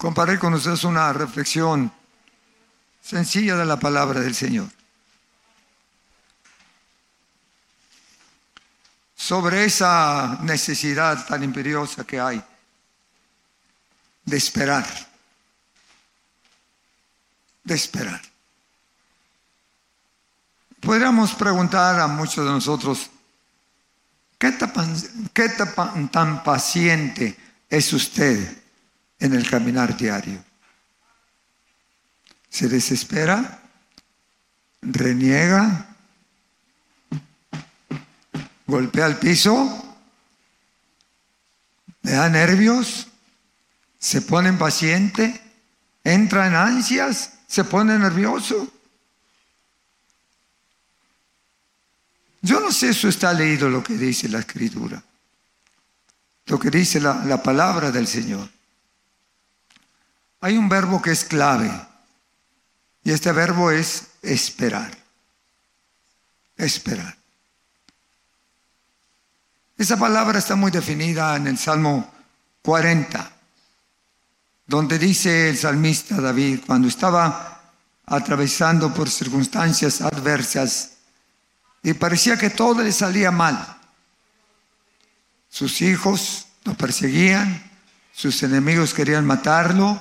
compartir 0.00 0.38
con 0.38 0.54
ustedes 0.54 0.82
una 0.84 1.12
reflexión 1.12 1.92
sencilla 3.02 3.54
de 3.54 3.66
la 3.66 3.78
palabra 3.78 4.20
del 4.20 4.34
Señor. 4.34 4.66
Sobre 9.14 9.66
esa 9.66 10.38
necesidad 10.40 11.26
tan 11.26 11.44
imperiosa 11.44 12.04
que 12.04 12.18
hay 12.18 12.42
de 14.24 14.36
esperar, 14.38 14.86
de 17.62 17.74
esperar. 17.74 18.22
Podríamos 20.80 21.34
preguntar 21.34 22.00
a 22.00 22.06
muchos 22.06 22.42
de 22.42 22.50
nosotros, 22.50 23.10
¿qué 24.38 24.52
tan, 24.52 24.96
qué 25.34 25.50
tan 26.10 26.42
paciente 26.42 27.36
es 27.68 27.92
usted 27.92 28.59
en 29.20 29.34
el 29.34 29.48
caminar 29.48 29.96
diario. 29.96 30.42
Se 32.48 32.68
desespera, 32.68 33.62
reniega, 34.82 35.94
golpea 38.66 39.06
el 39.06 39.16
piso, 39.16 39.96
le 42.02 42.12
da 42.12 42.28
nervios, 42.28 43.06
se 43.98 44.22
pone 44.22 44.48
impaciente, 44.48 45.40
entra 46.02 46.46
en 46.46 46.54
ansias, 46.54 47.34
se 47.46 47.62
pone 47.64 47.98
nervioso. 47.98 48.72
Yo 52.42 52.58
no 52.58 52.72
sé 52.72 52.94
si 52.94 53.06
está 53.06 53.34
leído 53.34 53.68
lo 53.68 53.84
que 53.84 53.98
dice 53.98 54.28
la 54.30 54.38
escritura, 54.38 55.02
lo 56.46 56.58
que 56.58 56.70
dice 56.70 56.98
la, 57.00 57.22
la 57.26 57.42
palabra 57.42 57.92
del 57.92 58.06
Señor. 58.06 58.48
Hay 60.40 60.56
un 60.56 60.68
verbo 60.68 61.02
que 61.02 61.10
es 61.10 61.24
clave 61.24 61.70
y 63.04 63.12
este 63.12 63.32
verbo 63.32 63.70
es 63.70 64.08
esperar. 64.22 64.96
Esperar. 66.56 67.16
Esa 69.76 69.96
palabra 69.98 70.38
está 70.38 70.56
muy 70.56 70.70
definida 70.70 71.36
en 71.36 71.46
el 71.46 71.56
Salmo 71.56 72.12
40, 72.62 73.32
donde 74.66 74.98
dice 74.98 75.48
el 75.48 75.56
salmista 75.56 76.20
David, 76.20 76.60
cuando 76.66 76.88
estaba 76.88 77.72
atravesando 78.04 78.92
por 78.92 79.08
circunstancias 79.08 80.02
adversas 80.02 80.92
y 81.82 81.94
parecía 81.94 82.36
que 82.36 82.50
todo 82.50 82.82
le 82.82 82.92
salía 82.92 83.30
mal. 83.30 83.78
Sus 85.48 85.80
hijos 85.80 86.46
lo 86.64 86.74
perseguían, 86.74 87.70
sus 88.12 88.42
enemigos 88.42 88.92
querían 88.92 89.26
matarlo, 89.26 89.98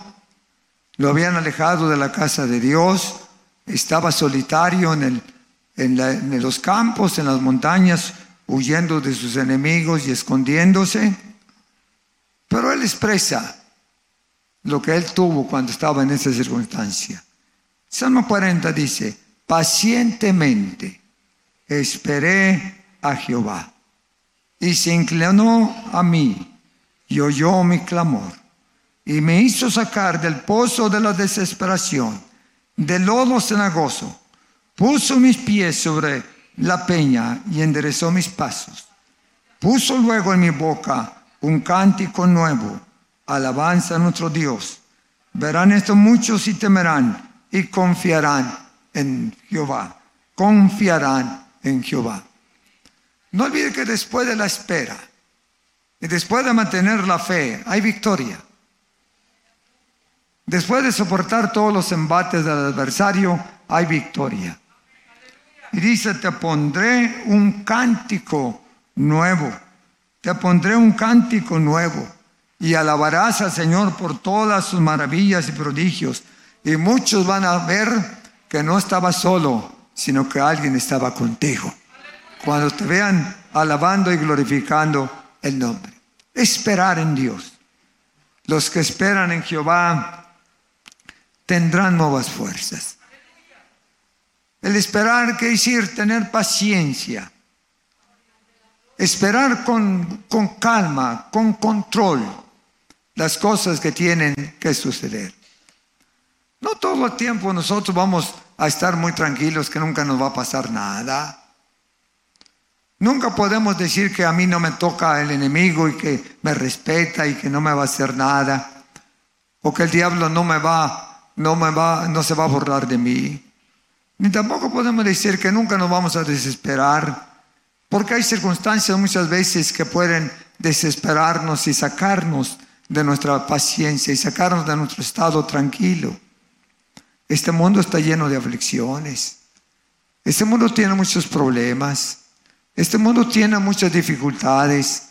lo 0.99 1.09
habían 1.09 1.37
alejado 1.37 1.89
de 1.89 1.95
la 1.95 2.11
casa 2.11 2.45
de 2.45 2.59
Dios, 2.59 3.21
estaba 3.65 4.11
solitario 4.11 4.91
en, 4.93 6.41
los 6.41 6.59
campos, 6.59 7.17
en 7.19 7.25
las 7.25 7.41
montañas, 7.41 8.13
huyendo 8.47 8.99
de 8.99 9.15
sus 9.15 9.37
enemigos 9.37 10.05
y 10.05 10.11
escondiéndose. 10.11 11.15
Pero 12.49 12.73
él 12.73 12.81
expresa 12.81 13.63
lo 14.63 14.81
que 14.81 14.93
él 14.93 15.05
tuvo 15.05 15.47
cuando 15.47 15.71
estaba 15.71 16.03
en 16.03 16.11
esa 16.11 16.33
circunstancia. 16.33 17.23
Salmo 17.87 18.27
40 18.27 18.73
dice, 18.73 19.17
pacientemente 19.47 20.99
esperé 21.65 22.83
a 23.01 23.15
Jehová 23.15 23.71
y 24.59 24.75
se 24.75 24.93
inclinó 24.93 25.73
a 25.93 26.03
mí 26.03 26.59
y 27.07 27.21
oyó 27.21 27.63
mi 27.63 27.79
clamor 27.79 28.48
y 29.09 29.21
me 29.21 29.41
hizo 29.41 29.71
sacar 29.71 30.21
del 30.21 30.41
pozo 30.41 30.87
de 30.87 30.99
la 30.99 31.13
desesperación, 31.13 32.21
del 32.75 33.07
lodo 33.07 33.41
cenagoso. 33.41 34.21
Puso 34.75 35.19
mis 35.19 35.35
pies 35.35 35.81
sobre 35.81 36.21
la 36.57 36.85
peña 36.85 37.41
y 37.49 37.63
enderezó 37.63 38.11
mis 38.11 38.27
pasos. 38.27 38.87
Puso 39.57 39.97
luego 39.97 40.31
en 40.31 40.41
mi 40.41 40.51
boca 40.51 41.23
un 41.41 41.61
cántico 41.61 42.27
nuevo, 42.27 42.79
alabanza 43.25 43.95
a 43.95 43.97
nuestro 43.97 44.29
Dios. 44.29 44.77
Verán 45.33 45.71
esto 45.71 45.95
muchos 45.95 46.47
y 46.47 46.53
temerán 46.53 47.31
y 47.49 47.63
confiarán 47.63 48.59
en 48.93 49.35
Jehová. 49.49 50.01
Confiarán 50.35 51.47
en 51.63 51.81
Jehová. 51.81 52.23
No 53.31 53.45
olvide 53.45 53.73
que 53.73 53.85
después 53.85 54.27
de 54.27 54.35
la 54.35 54.45
espera 54.45 54.97
y 55.99 56.05
después 56.07 56.45
de 56.45 56.53
mantener 56.53 57.07
la 57.07 57.17
fe, 57.17 57.63
hay 57.65 57.81
victoria. 57.81 58.39
Después 60.49 60.83
de 60.83 60.91
soportar 60.91 61.51
todos 61.51 61.71
los 61.71 61.91
embates 61.91 62.43
del 62.43 62.57
adversario, 62.57 63.39
hay 63.67 63.85
victoria. 63.85 64.57
Y 65.71 65.79
dice, 65.79 66.15
te 66.15 66.31
pondré 66.31 67.21
un 67.27 67.63
cántico 67.63 68.59
nuevo. 68.95 69.55
Te 70.19 70.33
pondré 70.33 70.75
un 70.75 70.93
cántico 70.93 71.59
nuevo. 71.59 72.03
Y 72.57 72.73
alabarás 72.73 73.41
al 73.41 73.51
Señor 73.51 73.95
por 73.95 74.17
todas 74.23 74.65
sus 74.65 74.79
maravillas 74.79 75.47
y 75.49 75.51
prodigios. 75.51 76.23
Y 76.63 76.77
muchos 76.77 77.27
van 77.27 77.45
a 77.45 77.67
ver 77.67 77.87
que 78.47 78.63
no 78.63 78.79
estaba 78.79 79.13
solo, 79.13 79.71
sino 79.93 80.27
que 80.27 80.39
alguien 80.39 80.75
estaba 80.75 81.13
contigo. 81.13 81.71
Cuando 82.43 82.71
te 82.71 82.85
vean 82.85 83.35
alabando 83.53 84.11
y 84.11 84.17
glorificando 84.17 85.11
el 85.43 85.59
nombre. 85.59 85.93
Esperar 86.33 86.97
en 86.97 87.13
Dios. 87.13 87.53
Los 88.45 88.71
que 88.71 88.79
esperan 88.79 89.31
en 89.31 89.43
Jehová 89.43 90.25
tendrán 91.49 91.97
nuevas 91.97 92.29
fuerzas. 92.29 92.99
El 94.61 94.75
esperar, 94.75 95.35
¿qué 95.35 95.47
decir? 95.47 95.95
Tener 95.95 96.29
paciencia. 96.29 97.31
Esperar 98.95 99.63
con, 99.63 100.25
con 100.29 100.59
calma, 100.59 101.27
con 101.31 101.53
control, 101.53 102.23
las 103.15 103.39
cosas 103.39 103.79
que 103.79 103.91
tienen 103.91 104.57
que 104.59 104.75
suceder. 104.75 105.33
No 106.61 106.75
todo 106.75 107.07
el 107.07 107.13
tiempo 107.13 107.51
nosotros 107.51 107.95
vamos 107.95 108.35
a 108.55 108.67
estar 108.67 108.95
muy 108.95 109.13
tranquilos 109.13 109.71
que 109.71 109.79
nunca 109.79 110.05
nos 110.05 110.21
va 110.21 110.27
a 110.27 110.33
pasar 110.33 110.69
nada. 110.69 111.47
Nunca 112.99 113.33
podemos 113.33 113.75
decir 113.75 114.15
que 114.15 114.23
a 114.23 114.31
mí 114.31 114.45
no 114.45 114.59
me 114.59 114.73
toca 114.73 115.19
el 115.19 115.31
enemigo 115.31 115.89
y 115.89 115.97
que 115.97 116.37
me 116.43 116.53
respeta 116.53 117.25
y 117.25 117.33
que 117.33 117.49
no 117.49 117.59
me 117.59 117.73
va 117.73 117.81
a 117.81 117.85
hacer 117.85 118.13
nada. 118.13 118.83
O 119.61 119.73
que 119.73 119.81
el 119.81 119.89
diablo 119.89 120.29
no 120.29 120.43
me 120.43 120.59
va 120.59 121.08
no, 121.39 122.23
se 122.23 122.33
va 122.33 122.43
a 122.43 122.47
borrar 122.47 122.85
de 122.85 122.97
mí. 122.97 123.43
Ni 124.17 124.29
tampoco 124.29 124.71
podemos 124.71 125.05
decir 125.05 125.39
que 125.39 125.51
nunca 125.51 125.77
nos 125.77 125.89
vamos 125.89 126.17
a 126.17 126.23
desesperar, 126.25 127.29
porque 127.87 128.15
hay 128.15 128.23
circunstancias 128.23 128.97
muchas 128.99 129.29
veces 129.29 129.71
que 129.71 129.85
pueden 129.85 130.29
desesperarnos 130.57 131.65
y 131.67 131.73
sacarnos 131.73 132.57
de 132.89 133.05
nuestra 133.05 133.47
paciencia 133.47 134.13
y 134.13 134.17
sacarnos 134.17 134.67
de 134.67 134.75
nuestro 134.75 135.01
estado 135.01 135.45
tranquilo. 135.45 136.15
Este 137.29 137.53
mundo 137.53 137.79
está 137.79 137.99
lleno 137.99 138.27
de 138.27 138.35
aflicciones. 138.35 139.37
Este 140.25 140.43
mundo 140.43 140.69
tiene 140.73 140.93
muchos 140.93 141.25
problemas. 141.25 142.17
Este 142.75 142.97
mundo 142.97 143.25
tiene 143.25 143.57
muchas 143.59 143.93
dificultades. 143.93 145.03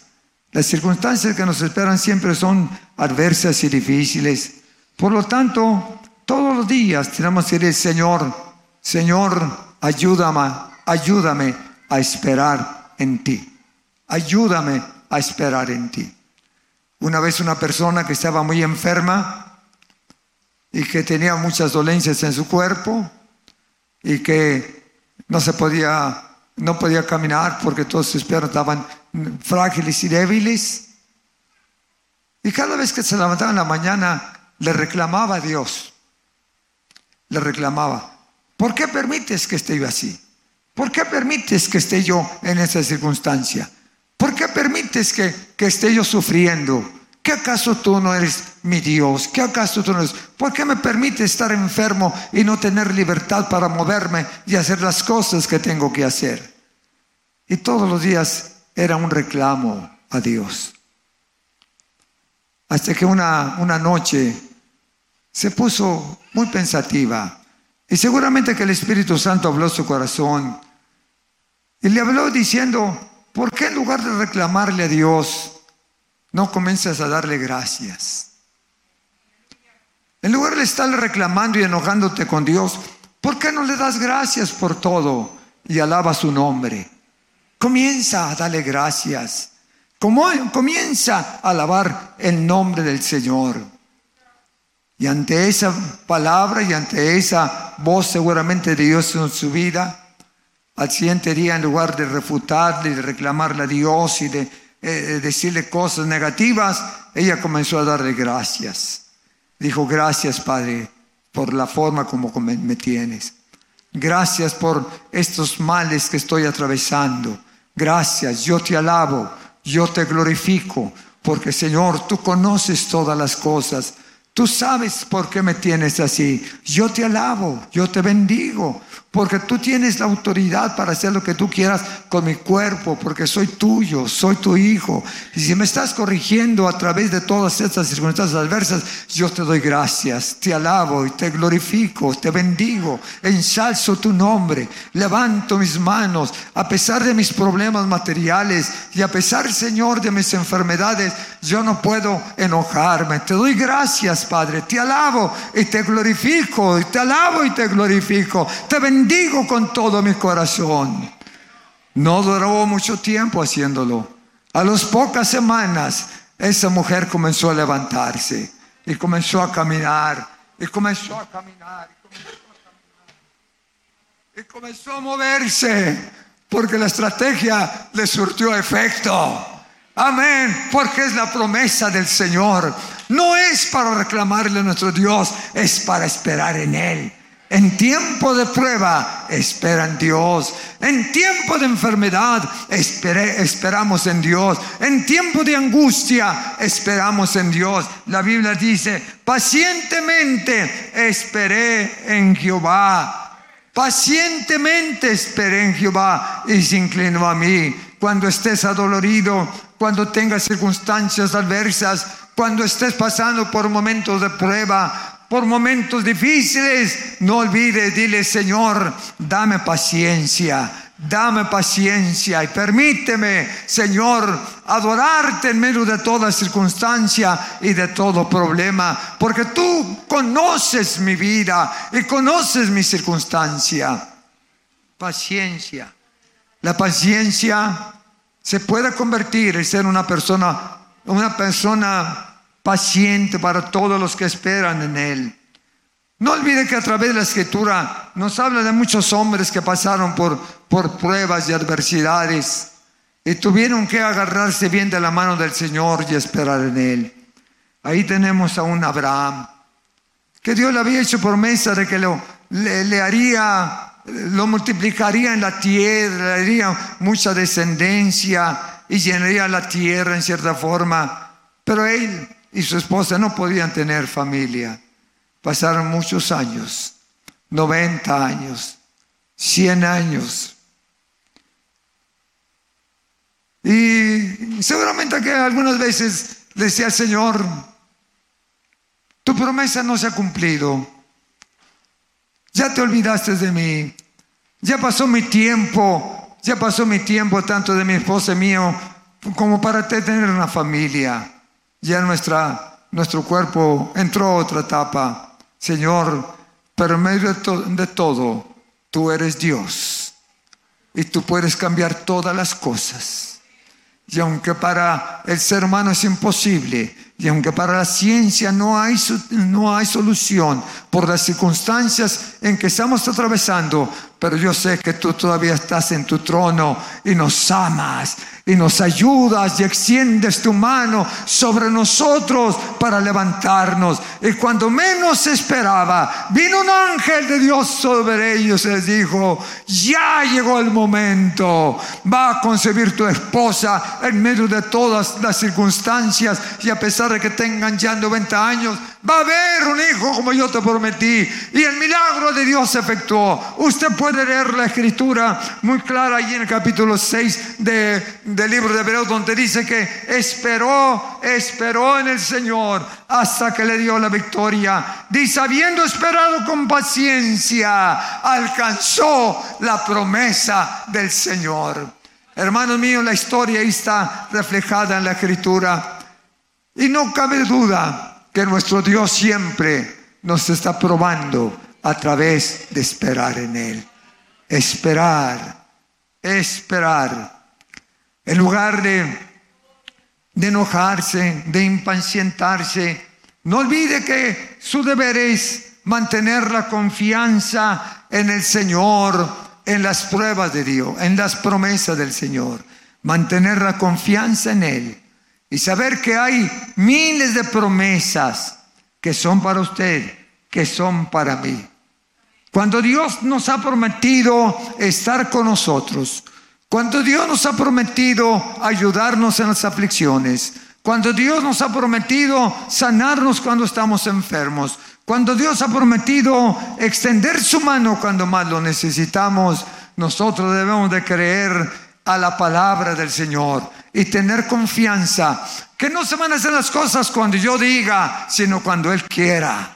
Las 0.52 0.66
circunstancias 0.66 1.34
que 1.34 1.46
nos 1.46 1.62
esperan 1.62 1.98
siempre 1.98 2.34
son 2.34 2.68
adversas 2.98 3.64
y 3.64 3.68
difíciles. 3.70 4.56
Por 4.96 5.12
lo 5.12 5.24
tanto, 5.24 6.00
todos 6.28 6.54
los 6.54 6.68
días 6.68 7.10
tenemos 7.10 7.46
que 7.46 7.58
decir, 7.58 7.72
Señor, 7.72 8.34
Señor, 8.82 9.50
ayúdame, 9.80 10.52
ayúdame 10.84 11.56
a 11.88 11.98
esperar 11.98 12.92
en 12.98 13.24
ti. 13.24 13.58
Ayúdame 14.08 14.82
a 15.08 15.18
esperar 15.18 15.70
en 15.70 15.90
ti. 15.90 16.14
Una 17.00 17.20
vez 17.20 17.40
una 17.40 17.54
persona 17.54 18.06
que 18.06 18.12
estaba 18.12 18.42
muy 18.42 18.62
enferma 18.62 19.58
y 20.70 20.84
que 20.84 21.02
tenía 21.02 21.34
muchas 21.36 21.72
dolencias 21.72 22.22
en 22.22 22.34
su 22.34 22.46
cuerpo 22.46 23.10
y 24.02 24.18
que 24.18 25.00
no 25.28 25.40
se 25.40 25.54
podía, 25.54 26.24
no 26.56 26.78
podía 26.78 27.06
caminar 27.06 27.58
porque 27.62 27.86
todos 27.86 28.06
sus 28.06 28.22
piernas 28.22 28.50
estaban 28.50 28.86
frágiles 29.42 30.04
y 30.04 30.08
débiles. 30.08 30.88
Y 32.42 32.52
cada 32.52 32.76
vez 32.76 32.92
que 32.92 33.02
se 33.02 33.16
levantaba 33.16 33.48
en 33.48 33.56
la 33.56 33.64
mañana, 33.64 34.52
le 34.58 34.74
reclamaba 34.74 35.36
a 35.36 35.40
Dios. 35.40 35.94
Le 37.28 37.40
reclamaba, 37.40 38.18
¿por 38.56 38.74
qué 38.74 38.88
permites 38.88 39.46
que 39.46 39.56
esté 39.56 39.78
yo 39.78 39.86
así? 39.86 40.18
¿Por 40.74 40.92
qué 40.92 41.04
permites 41.04 41.68
que 41.68 41.78
esté 41.78 42.02
yo 42.02 42.28
en 42.42 42.58
esa 42.58 42.82
circunstancia? 42.82 43.68
¿Por 44.16 44.34
qué 44.34 44.48
permites 44.48 45.12
que, 45.12 45.34
que 45.56 45.66
esté 45.66 45.94
yo 45.94 46.04
sufriendo? 46.04 46.88
¿Qué 47.22 47.32
acaso 47.32 47.76
tú 47.76 48.00
no 48.00 48.14
eres 48.14 48.44
mi 48.62 48.80
Dios? 48.80 49.28
¿Qué 49.28 49.42
acaso 49.42 49.82
tú 49.82 49.92
no 49.92 49.98
eres? 49.98 50.14
¿Por 50.36 50.52
qué 50.52 50.64
me 50.64 50.76
permites 50.76 51.32
estar 51.32 51.52
enfermo 51.52 52.14
y 52.32 52.42
no 52.44 52.58
tener 52.58 52.94
libertad 52.94 53.48
para 53.48 53.68
moverme 53.68 54.24
y 54.46 54.56
hacer 54.56 54.80
las 54.80 55.02
cosas 55.02 55.46
que 55.46 55.58
tengo 55.58 55.92
que 55.92 56.04
hacer? 56.04 56.54
Y 57.46 57.58
todos 57.58 57.88
los 57.88 58.02
días 58.02 58.52
era 58.74 58.96
un 58.96 59.10
reclamo 59.10 59.90
a 60.10 60.20
Dios. 60.20 60.74
Hasta 62.68 62.94
que 62.94 63.04
una, 63.04 63.56
una 63.58 63.78
noche 63.78 64.34
se 65.38 65.52
puso 65.52 66.18
muy 66.32 66.46
pensativa. 66.46 67.38
Y 67.88 67.96
seguramente 67.96 68.56
que 68.56 68.64
el 68.64 68.70
Espíritu 68.70 69.16
Santo 69.16 69.46
habló 69.46 69.68
su 69.68 69.86
corazón. 69.86 70.60
Y 71.80 71.90
le 71.90 72.00
habló 72.00 72.28
diciendo, 72.32 72.98
¿por 73.32 73.52
qué 73.52 73.68
en 73.68 73.76
lugar 73.76 74.02
de 74.02 74.18
reclamarle 74.18 74.82
a 74.82 74.88
Dios, 74.88 75.60
no 76.32 76.50
comienzas 76.50 77.00
a 77.00 77.06
darle 77.06 77.38
gracias? 77.38 78.32
En 80.22 80.32
lugar 80.32 80.56
de 80.56 80.64
estar 80.64 80.90
reclamando 80.90 81.60
y 81.60 81.62
enojándote 81.62 82.26
con 82.26 82.44
Dios, 82.44 82.80
¿por 83.20 83.38
qué 83.38 83.52
no 83.52 83.62
le 83.62 83.76
das 83.76 84.00
gracias 84.00 84.50
por 84.50 84.80
todo 84.80 85.38
y 85.68 85.78
alaba 85.78 86.14
su 86.14 86.32
nombre? 86.32 86.90
Comienza 87.58 88.28
a 88.28 88.34
darle 88.34 88.62
gracias. 88.62 89.52
Comienza 90.00 91.38
a 91.40 91.50
alabar 91.50 92.16
el 92.18 92.44
nombre 92.44 92.82
del 92.82 93.00
Señor. 93.00 93.77
Y 94.98 95.06
ante 95.06 95.48
esa 95.48 95.72
palabra 96.06 96.62
y 96.62 96.72
ante 96.72 97.16
esa 97.16 97.74
voz 97.78 98.08
seguramente 98.08 98.74
de 98.74 98.84
Dios 98.84 99.14
en 99.14 99.30
su 99.30 99.50
vida, 99.50 100.08
al 100.74 100.90
siguiente 100.90 101.34
día 101.34 101.56
en 101.56 101.62
lugar 101.62 101.96
de 101.96 102.04
refutarle 102.04 102.94
de 102.94 103.02
reclamarle 103.02 103.62
a 103.62 103.66
Dios 103.66 104.22
y 104.22 104.28
de 104.28 104.50
eh, 104.82 105.20
decirle 105.22 105.68
cosas 105.68 106.06
negativas, 106.06 106.82
ella 107.14 107.40
comenzó 107.40 107.78
a 107.78 107.84
darle 107.84 108.12
gracias. 108.12 109.06
Dijo, 109.58 109.86
gracias 109.86 110.40
Padre 110.40 110.88
por 111.32 111.54
la 111.54 111.66
forma 111.66 112.04
como 112.04 112.32
me 112.40 112.76
tienes. 112.76 113.34
Gracias 113.92 114.54
por 114.54 114.88
estos 115.10 115.58
males 115.60 116.08
que 116.08 116.18
estoy 116.18 116.44
atravesando. 116.44 117.38
Gracias, 117.74 118.44
yo 118.44 118.60
te 118.60 118.76
alabo, 118.76 119.30
yo 119.64 119.86
te 119.88 120.04
glorifico, 120.04 120.92
porque 121.22 121.52
Señor, 121.52 122.06
tú 122.06 122.20
conoces 122.20 122.88
todas 122.88 123.16
las 123.16 123.36
cosas. 123.36 123.94
Tú 124.38 124.46
sabes 124.46 125.04
por 125.04 125.28
qué 125.28 125.42
me 125.42 125.54
tienes 125.54 125.98
así. 125.98 126.46
Yo 126.64 126.88
te 126.88 127.04
alabo, 127.04 127.60
yo 127.72 127.90
te 127.90 128.02
bendigo, 128.02 128.80
porque 129.10 129.40
tú 129.40 129.58
tienes 129.58 129.98
la 129.98 130.06
autoridad 130.06 130.76
para 130.76 130.92
hacer 130.92 131.12
lo 131.12 131.24
que 131.24 131.34
tú 131.34 131.50
quieras 131.50 131.82
con 132.08 132.24
mi 132.24 132.36
cuerpo, 132.36 132.96
porque 132.96 133.26
soy 133.26 133.48
tuyo, 133.48 134.06
soy 134.06 134.36
tu 134.36 134.56
hijo. 134.56 135.02
Y 135.34 135.40
si 135.40 135.56
me 135.56 135.64
estás 135.64 135.92
corrigiendo 135.92 136.68
a 136.68 136.78
través 136.78 137.10
de 137.10 137.22
todas 137.22 137.60
estas 137.60 137.88
circunstancias 137.88 138.40
adversas, 138.40 138.82
yo 139.08 139.28
te 139.28 139.42
doy 139.42 139.58
gracias, 139.58 140.36
te 140.38 140.54
alabo 140.54 141.04
y 141.04 141.10
te 141.10 141.30
glorifico, 141.30 142.14
te 142.14 142.30
bendigo, 142.30 143.00
ensalzo 143.22 143.96
tu 143.96 144.12
nombre, 144.12 144.68
levanto 144.92 145.58
mis 145.58 145.80
manos, 145.80 146.32
a 146.54 146.68
pesar 146.68 147.02
de 147.02 147.12
mis 147.12 147.32
problemas 147.32 147.88
materiales 147.88 148.70
y 148.94 149.02
a 149.02 149.08
pesar, 149.08 149.52
Señor, 149.52 150.00
de 150.00 150.12
mis 150.12 150.32
enfermedades, 150.34 151.12
yo 151.42 151.62
no 151.62 151.80
puedo 151.80 152.22
enojarme. 152.36 153.20
Te 153.20 153.34
doy 153.34 153.54
gracias, 153.54 154.24
Padre, 154.24 154.62
te 154.62 154.78
alabo 154.78 155.32
y 155.54 155.64
te 155.64 155.82
glorifico, 155.82 156.78
y 156.78 156.84
te 156.84 156.98
alabo 156.98 157.44
y 157.44 157.50
te 157.50 157.68
glorifico, 157.68 158.46
te 158.68 158.78
bendigo 158.78 159.46
con 159.46 159.72
todo 159.72 160.02
mi 160.02 160.14
corazón. 160.14 161.10
No 161.94 162.22
duró 162.22 162.66
mucho 162.66 162.98
tiempo 162.98 163.42
haciéndolo. 163.42 164.16
A 164.52 164.64
las 164.64 164.84
pocas 164.84 165.28
semanas, 165.28 166.08
esa 166.38 166.68
mujer 166.68 167.08
comenzó 167.08 167.50
a 167.50 167.54
levantarse 167.54 168.52
y 168.86 168.94
comenzó 168.94 169.42
a 169.42 169.50
caminar 169.52 170.26
y 170.58 170.66
comenzó 170.66 171.18
a 171.18 171.26
caminar 171.26 171.88
y 171.90 171.96
comenzó 171.96 172.28
a, 172.30 172.30
caminar, 172.30 172.48
y 174.36 174.42
comenzó 174.44 174.92
a 174.94 175.00
moverse 175.00 176.10
porque 176.48 176.78
la 176.78 176.86
estrategia 176.86 177.88
le 177.92 178.06
surtió 178.06 178.54
efecto. 178.56 179.57
Amén, 180.00 180.68
porque 180.70 181.04
es 181.04 181.14
la 181.14 181.32
promesa 181.32 181.90
del 181.90 182.06
Señor. 182.06 182.72
No 183.08 183.36
es 183.36 183.66
para 183.66 183.96
reclamarle 183.96 184.60
a 184.60 184.62
nuestro 184.62 184.92
Dios, 184.92 185.34
es 185.54 185.80
para 185.80 186.06
esperar 186.06 186.56
en 186.56 186.76
Él. 186.76 187.12
En 187.50 187.76
tiempo 187.76 188.32
de 188.32 188.46
prueba, 188.46 189.26
espera 189.28 189.86
en 189.86 189.98
Dios. 189.98 190.54
En 190.80 191.10
tiempo 191.10 191.58
de 191.58 191.66
enfermedad, 191.66 192.48
esperamos 192.68 194.06
en 194.06 194.22
Dios. 194.22 194.58
En 194.78 195.04
tiempo 195.04 195.42
de 195.42 195.56
angustia, 195.56 196.54
esperamos 196.60 197.34
en 197.34 197.50
Dios. 197.50 197.84
La 198.06 198.22
Biblia 198.22 198.54
dice, 198.54 199.02
pacientemente 199.24 200.92
esperé 201.08 202.04
en 202.06 202.36
Jehová. 202.36 203.36
Pacientemente 203.72 205.10
esperé 205.10 205.64
en 205.64 205.74
Jehová 205.74 206.44
y 206.46 206.62
se 206.62 206.76
inclinó 206.76 207.28
a 207.28 207.34
mí. 207.34 207.74
Cuando 207.98 208.28
estés 208.28 208.64
adolorido, 208.64 209.48
cuando 209.78 210.08
tengas 210.08 210.42
circunstancias 210.42 211.34
adversas, 211.34 212.06
cuando 212.34 212.64
estés 212.64 212.94
pasando 212.94 213.50
por 213.50 213.68
momentos 213.68 214.20
de 214.20 214.30
prueba, 214.30 215.26
por 215.28 215.44
momentos 215.44 216.04
difíciles, 216.04 217.16
no 217.20 217.38
olvides, 217.38 217.94
dile 217.94 218.24
Señor, 218.24 218.92
dame 219.18 219.58
paciencia, 219.60 220.70
dame 220.96 221.44
paciencia 221.44 222.42
y 222.42 222.48
permíteme, 222.48 223.48
Señor, 223.66 224.38
adorarte 224.66 225.50
en 225.50 225.60
medio 225.60 225.84
de 225.84 225.98
toda 225.98 226.32
circunstancia 226.32 227.38
y 227.60 227.74
de 227.74 227.88
todo 227.88 228.28
problema, 228.28 229.16
porque 229.18 229.44
tú 229.46 230.04
conoces 230.08 230.98
mi 230.98 231.14
vida 231.14 231.90
y 231.92 232.02
conoces 232.04 232.70
mi 232.70 232.82
circunstancia. 232.82 234.08
Paciencia. 234.96 235.92
La 236.62 236.76
paciencia 236.76 237.97
se 238.42 238.60
puede 238.60 238.92
convertir 238.92 239.56
en 239.56 239.64
ser 239.64 239.86
una 239.86 240.06
persona, 240.06 240.78
una 241.04 241.36
persona 241.36 242.40
paciente 242.62 243.38
para 243.38 243.70
todos 243.70 244.00
los 244.00 244.16
que 244.16 244.24
esperan 244.24 244.82
en 244.82 244.96
Él. 244.96 245.38
No 246.20 246.32
olvide 246.32 246.66
que 246.66 246.76
a 246.76 246.80
través 246.80 247.08
de 247.08 247.14
la 247.14 247.22
escritura 247.22 248.10
nos 248.14 248.38
habla 248.38 248.62
de 248.62 248.72
muchos 248.72 249.12
hombres 249.12 249.52
que 249.52 249.62
pasaron 249.62 250.14
por, 250.14 250.38
por 250.68 250.98
pruebas 250.98 251.48
y 251.48 251.52
adversidades 251.52 252.72
y 253.24 253.36
tuvieron 253.36 253.86
que 253.86 254.00
agarrarse 254.00 254.68
bien 254.68 254.90
de 254.90 255.00
la 255.00 255.10
mano 255.10 255.36
del 255.36 255.52
Señor 255.52 256.06
y 256.08 256.14
esperar 256.14 256.60
en 256.60 256.76
Él. 256.78 257.32
Ahí 257.82 258.04
tenemos 258.04 258.58
a 258.58 258.64
un 258.64 258.82
Abraham, 258.82 259.46
que 260.42 260.54
Dios 260.54 260.72
le 260.72 260.80
había 260.80 261.00
hecho 261.00 261.20
promesa 261.20 261.74
de 261.74 261.86
que 261.86 261.98
lo, 261.98 262.20
le, 262.50 262.84
le 262.84 263.00
haría, 263.00 263.87
lo 264.12 264.46
multiplicaría 264.46 265.34
en 265.34 265.40
la 265.40 265.58
tierra, 265.58 266.36
le 266.36 266.42
haría 266.42 266.96
mucha 267.00 267.34
descendencia 267.34 268.82
y 268.88 268.98
llenaría 268.98 269.48
la 269.48 269.68
tierra 269.68 270.16
en 270.16 270.22
cierta 270.22 270.54
forma. 270.54 271.32
Pero 271.64 271.86
él 271.86 272.28
y 272.52 272.62
su 272.62 272.78
esposa 272.78 273.18
no 273.18 273.34
podían 273.34 273.72
tener 273.72 274.06
familia. 274.06 274.80
Pasaron 275.42 275.88
muchos 275.88 276.32
años, 276.32 276.94
90 277.50 278.26
años, 278.26 278.78
100 279.36 279.84
años. 279.84 280.56
Y 283.62 284.62
seguramente 284.62 285.20
que 285.20 285.32
algunas 285.32 285.78
veces 285.78 286.38
decía 286.54 286.86
el 286.86 286.92
Señor, 286.92 287.44
tu 289.22 289.36
promesa 289.36 289.82
no 289.82 289.98
se 289.98 290.06
ha 290.06 290.10
cumplido. 290.10 290.97
Ya 292.58 292.74
te 292.74 292.80
olvidaste 292.80 293.36
de 293.36 293.52
mí. 293.52 293.94
Ya 294.60 294.78
pasó 294.78 295.06
mi 295.06 295.22
tiempo. 295.22 296.36
Ya 296.42 296.56
pasó 296.56 296.84
mi 296.84 296.98
tiempo 296.98 297.40
tanto 297.44 297.72
de 297.72 297.84
mi 297.84 297.92
esposa 297.94 298.32
y 298.32 298.34
mío 298.34 298.74
como 299.36 299.60
para 299.60 299.86
tener 299.86 300.28
una 300.28 300.48
familia 300.48 301.34
ya 301.80 302.00
nuestro 302.90 303.22
cuerpo 303.22 303.92
entró 303.94 304.26
a 304.26 304.34
otra 304.36 304.60
etapa. 304.60 305.36
Señor, 305.56 306.36
pero 306.74 306.96
en 306.96 307.02
medio 307.02 307.32
de, 307.32 307.86
todo, 307.86 308.56
tú 308.90 309.12
eres 309.12 309.38
Dios 309.38 310.14
y 310.94 311.04
tú 311.04 311.22
puedes 311.22 311.56
cambiar 311.56 311.94
todas 311.94 312.34
las 312.34 312.56
cosas. 312.56 313.40
Y 314.08 314.18
aunque 314.18 314.54
para 314.54 315.22
el 315.26 315.38
ser 315.38 315.62
humano 315.62 315.92
es 315.92 316.02
imposible, 316.02 316.96
y 317.20 317.26
aunque 317.26 317.50
para 317.50 317.78
la 317.78 317.84
ciencia 317.84 318.52
no 318.52 318.80
hay, 318.80 318.94
no 319.30 319.76
hay 319.76 319.84
solución 319.84 320.62
por 320.88 321.08
las 321.08 321.22
circunstancias 321.22 322.34
en 322.40 322.56
que 322.56 322.68
estamos 322.68 323.08
atravesando, 323.08 323.92
pero 324.18 324.36
yo 324.36 324.52
sé 324.52 324.78
que 324.78 324.94
tú 324.94 325.12
todavía 325.12 325.54
estás 325.54 325.92
en 325.92 326.04
tu 326.04 326.18
trono 326.18 326.76
y 327.04 327.14
nos 327.14 327.50
amas 327.52 328.16
y 328.44 328.56
nos 328.56 328.80
ayudas 328.80 329.60
y 329.60 329.64
extiendes 329.64 330.42
tu 330.42 330.52
mano 330.52 331.06
sobre 331.24 331.70
nosotros 331.70 332.56
para 332.80 332.98
levantarnos. 332.98 334.00
Y 334.22 334.32
cuando 334.32 334.70
menos 334.70 335.26
esperaba, 335.26 336.28
vino 336.30 336.62
un 336.62 336.68
ángel 336.68 337.28
de 337.28 337.38
Dios 337.38 337.68
sobre 337.68 338.38
ellos 338.38 338.64
y 338.64 338.68
les 338.68 338.86
dijo, 338.86 339.38
ya 339.66 340.24
llegó 340.24 340.58
el 340.58 340.70
momento, 340.70 341.78
va 342.12 342.30
a 342.30 342.40
concebir 342.40 342.96
tu 342.96 343.06
esposa 343.06 343.98
en 344.02 344.20
medio 344.20 344.48
de 344.48 344.62
todas 344.62 345.20
las 345.20 345.36
circunstancias 345.36 346.40
y 346.62 346.70
a 346.70 346.80
pesar 346.80 347.12
de 347.12 347.20
que 347.20 347.30
tengan 347.30 347.78
ya 347.78 347.94
90 347.94 348.48
años, 348.48 348.78
va 349.08 349.18
a 349.18 349.20
haber 349.20 349.68
un 349.68 349.78
hijo 349.78 350.12
como 350.14 350.32
yo 350.32 350.48
te 350.48 350.60
prometí. 350.60 351.28
Y 351.52 351.62
el 351.62 351.76
milagro 351.76 352.32
de 352.32 352.44
Dios 352.44 352.70
se 352.70 352.80
efectuó. 352.80 353.54
Usted 353.58 353.88
puede 353.96 354.24
leer 354.24 354.54
la 354.54 354.66
escritura 354.66 355.40
muy 355.62 355.80
clara 355.80 356.16
allí 356.16 356.34
en 356.34 356.42
el 356.42 356.48
capítulo 356.48 356.98
6 356.98 357.56
de, 357.58 358.20
del 358.24 358.50
libro 358.50 358.74
de 358.74 358.80
Hebreos, 358.80 359.08
donde 359.08 359.34
dice 359.34 359.64
que 359.64 360.06
esperó, 360.08 361.20
esperó 361.22 361.98
en 361.98 362.08
el 362.08 362.20
Señor 362.20 362.84
hasta 363.08 363.54
que 363.54 363.64
le 363.64 363.78
dio 363.78 363.98
la 363.98 364.08
victoria. 364.08 365.06
Dice, 365.08 365.40
habiendo 365.40 365.84
esperado 365.84 366.44
con 366.44 366.66
paciencia, 366.66 368.20
alcanzó 368.20 369.58
la 369.60 369.84
promesa 369.84 370.84
del 370.88 371.10
Señor. 371.10 371.98
Hermanos 372.34 372.78
míos, 372.78 373.04
la 373.04 373.12
historia 373.12 373.60
está 373.60 374.28
reflejada 374.30 374.98
en 374.98 375.04
la 375.04 375.12
escritura. 375.12 375.98
Y 376.74 376.88
no 376.88 377.12
cabe 377.12 377.40
duda 377.44 378.17
que 378.32 378.46
nuestro 378.46 378.82
Dios 378.82 379.10
siempre 379.10 379.96
nos 380.22 380.48
está 380.50 380.78
probando 380.78 381.60
a 381.82 381.94
través 381.94 382.66
de 382.70 382.80
esperar 382.80 383.38
en 383.38 383.56
Él. 383.56 383.88
Esperar, 384.48 385.66
esperar. 386.22 387.46
En 388.24 388.38
lugar 388.38 388.82
de, 388.82 389.18
de 390.34 390.46
enojarse, 390.48 391.44
de 391.46 391.64
impacientarse, 391.64 393.06
no 393.44 393.58
olvide 393.58 394.04
que 394.04 394.58
su 394.60 394.82
deber 394.82 395.16
es 395.16 395.78
mantener 395.84 396.50
la 396.50 396.68
confianza 396.68 398.06
en 398.10 398.30
el 398.30 398.42
Señor, 398.42 399.28
en 399.64 399.82
las 399.82 400.04
pruebas 400.04 400.52
de 400.52 400.64
Dios, 400.64 401.00
en 401.00 401.16
las 401.16 401.36
promesas 401.36 401.96
del 401.96 402.12
Señor. 402.12 402.62
Mantener 403.02 403.62
la 403.62 403.78
confianza 403.78 404.52
en 404.52 404.62
Él 404.62 405.02
y 405.50 405.58
saber 405.58 406.00
que 406.00 406.16
hay 406.16 406.50
miles 406.76 407.34
de 407.34 407.44
promesas 407.44 408.58
que 409.00 409.14
son 409.14 409.40
para 409.40 409.60
usted, 409.60 410.12
que 410.50 410.66
son 410.66 411.06
para 411.06 411.36
mí. 411.36 411.66
Cuando 412.52 412.82
Dios 412.82 413.22
nos 413.22 413.48
ha 413.48 413.58
prometido 413.58 414.56
estar 414.78 415.30
con 415.30 415.46
nosotros, 415.46 416.24
cuando 416.68 417.02
Dios 417.02 417.26
nos 417.26 417.46
ha 417.46 417.52
prometido 417.52 418.42
ayudarnos 418.60 419.40
en 419.40 419.48
las 419.48 419.64
aflicciones, 419.64 420.54
cuando 420.82 421.12
Dios 421.12 421.42
nos 421.42 421.62
ha 421.62 421.72
prometido 421.72 422.54
sanarnos 422.68 423.40
cuando 423.40 423.64
estamos 423.64 424.06
enfermos, 424.06 424.78
cuando 425.04 425.34
Dios 425.34 425.62
ha 425.62 425.68
prometido 425.68 426.56
extender 426.78 427.42
su 427.42 427.60
mano 427.60 427.98
cuando 428.00 428.26
más 428.26 428.48
lo 428.48 428.60
necesitamos, 428.60 429.64
nosotros 429.96 430.54
debemos 430.54 430.90
de 430.90 431.02
creer 431.02 431.87
a 432.08 432.16
la 432.16 432.36
palabra 432.38 432.94
del 432.94 433.10
Señor 433.10 433.70
y 433.92 434.06
tener 434.06 434.46
confianza 434.46 435.46
que 435.76 435.90
no 435.90 436.06
se 436.06 436.16
van 436.16 436.32
a 436.32 436.36
hacer 436.36 436.52
las 436.52 436.70
cosas 436.70 437.10
cuando 437.10 437.36
yo 437.36 437.58
diga, 437.58 438.26
sino 438.30 438.62
cuando 438.62 438.90
Él 438.90 439.04
quiera. 439.04 439.74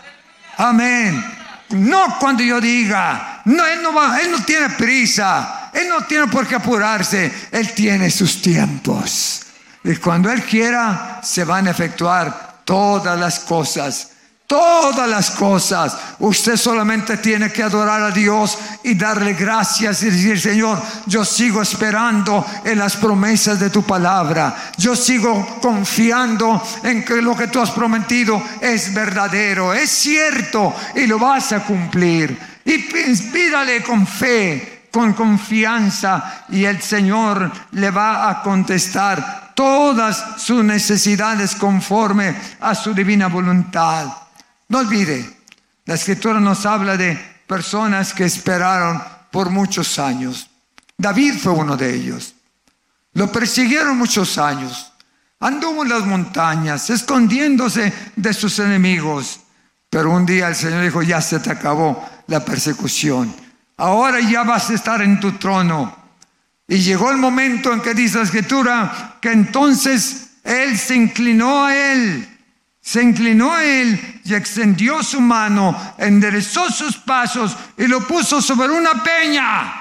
Amén. 0.56 1.22
No 1.70 2.16
cuando 2.18 2.42
yo 2.42 2.58
diga. 2.58 3.42
No, 3.44 3.66
Él 3.66 3.82
no 3.82 3.92
va, 3.92 4.18
Él 4.18 4.30
no 4.30 4.42
tiene 4.44 4.70
prisa. 4.70 5.70
Él 5.74 5.88
no 5.90 6.00
tiene 6.06 6.26
por 6.28 6.46
qué 6.46 6.54
apurarse. 6.54 7.30
Él 7.50 7.74
tiene 7.74 8.10
sus 8.10 8.40
tiempos. 8.40 9.42
Y 9.84 9.96
cuando 9.96 10.32
Él 10.32 10.42
quiera, 10.42 11.20
se 11.22 11.44
van 11.44 11.68
a 11.68 11.72
efectuar 11.72 12.62
todas 12.64 13.18
las 13.18 13.40
cosas 13.40 14.11
todas 14.52 15.08
las 15.08 15.30
cosas. 15.30 15.96
Usted 16.18 16.58
solamente 16.58 17.16
tiene 17.16 17.50
que 17.50 17.62
adorar 17.62 18.02
a 18.02 18.10
Dios 18.10 18.58
y 18.82 18.94
darle 18.94 19.32
gracias 19.32 20.02
y 20.02 20.10
decir, 20.10 20.38
Señor, 20.38 20.78
yo 21.06 21.24
sigo 21.24 21.62
esperando 21.62 22.44
en 22.62 22.78
las 22.78 22.98
promesas 22.98 23.58
de 23.58 23.70
tu 23.70 23.82
palabra. 23.82 24.54
Yo 24.76 24.94
sigo 24.94 25.58
confiando 25.62 26.62
en 26.82 27.02
que 27.02 27.22
lo 27.22 27.34
que 27.34 27.46
tú 27.46 27.62
has 27.62 27.70
prometido 27.70 28.42
es 28.60 28.92
verdadero, 28.92 29.72
es 29.72 29.88
cierto 29.90 30.74
y 30.96 31.06
lo 31.06 31.18
vas 31.18 31.52
a 31.52 31.60
cumplir. 31.60 32.38
Y 32.66 32.76
pídale 32.76 33.82
con 33.82 34.06
fe, 34.06 34.88
con 34.90 35.14
confianza 35.14 36.44
y 36.50 36.66
el 36.66 36.82
Señor 36.82 37.50
le 37.70 37.90
va 37.90 38.28
a 38.28 38.42
contestar 38.42 39.52
todas 39.54 40.42
sus 40.42 40.62
necesidades 40.62 41.54
conforme 41.54 42.36
a 42.60 42.74
su 42.74 42.92
divina 42.92 43.28
voluntad. 43.28 44.21
No 44.72 44.78
olvide, 44.78 45.30
la 45.84 45.96
escritura 45.96 46.40
nos 46.40 46.64
habla 46.64 46.96
de 46.96 47.14
personas 47.46 48.14
que 48.14 48.24
esperaron 48.24 49.02
por 49.30 49.50
muchos 49.50 49.98
años. 49.98 50.48
David 50.96 51.34
fue 51.34 51.52
uno 51.52 51.76
de 51.76 51.94
ellos. 51.94 52.34
Lo 53.12 53.30
persiguieron 53.30 53.98
muchos 53.98 54.38
años. 54.38 54.90
Anduvo 55.40 55.82
en 55.82 55.90
las 55.90 56.06
montañas, 56.06 56.88
escondiéndose 56.88 57.92
de 58.16 58.32
sus 58.32 58.58
enemigos. 58.60 59.40
Pero 59.90 60.10
un 60.10 60.24
día 60.24 60.48
el 60.48 60.56
Señor 60.56 60.82
dijo, 60.82 61.02
ya 61.02 61.20
se 61.20 61.38
te 61.40 61.50
acabó 61.50 62.08
la 62.28 62.42
persecución. 62.42 63.30
Ahora 63.76 64.20
ya 64.20 64.42
vas 64.42 64.70
a 64.70 64.74
estar 64.74 65.02
en 65.02 65.20
tu 65.20 65.32
trono. 65.32 65.94
Y 66.66 66.78
llegó 66.78 67.10
el 67.10 67.18
momento 67.18 67.74
en 67.74 67.82
que 67.82 67.92
dice 67.92 68.16
la 68.16 68.24
escritura 68.24 69.18
que 69.20 69.32
entonces 69.32 70.28
Él 70.42 70.78
se 70.78 70.96
inclinó 70.96 71.66
a 71.66 71.76
Él 71.76 72.32
se 72.82 73.00
inclinó 73.00 73.52
a 73.52 73.64
él 73.64 74.11
y 74.24 74.34
extendió 74.34 75.02
su 75.02 75.20
mano, 75.20 75.94
enderezó 75.98 76.70
sus 76.70 76.96
pasos 76.96 77.56
y 77.76 77.86
lo 77.86 78.06
puso 78.06 78.40
sobre 78.40 78.70
una 78.70 79.02
peña. 79.02 79.78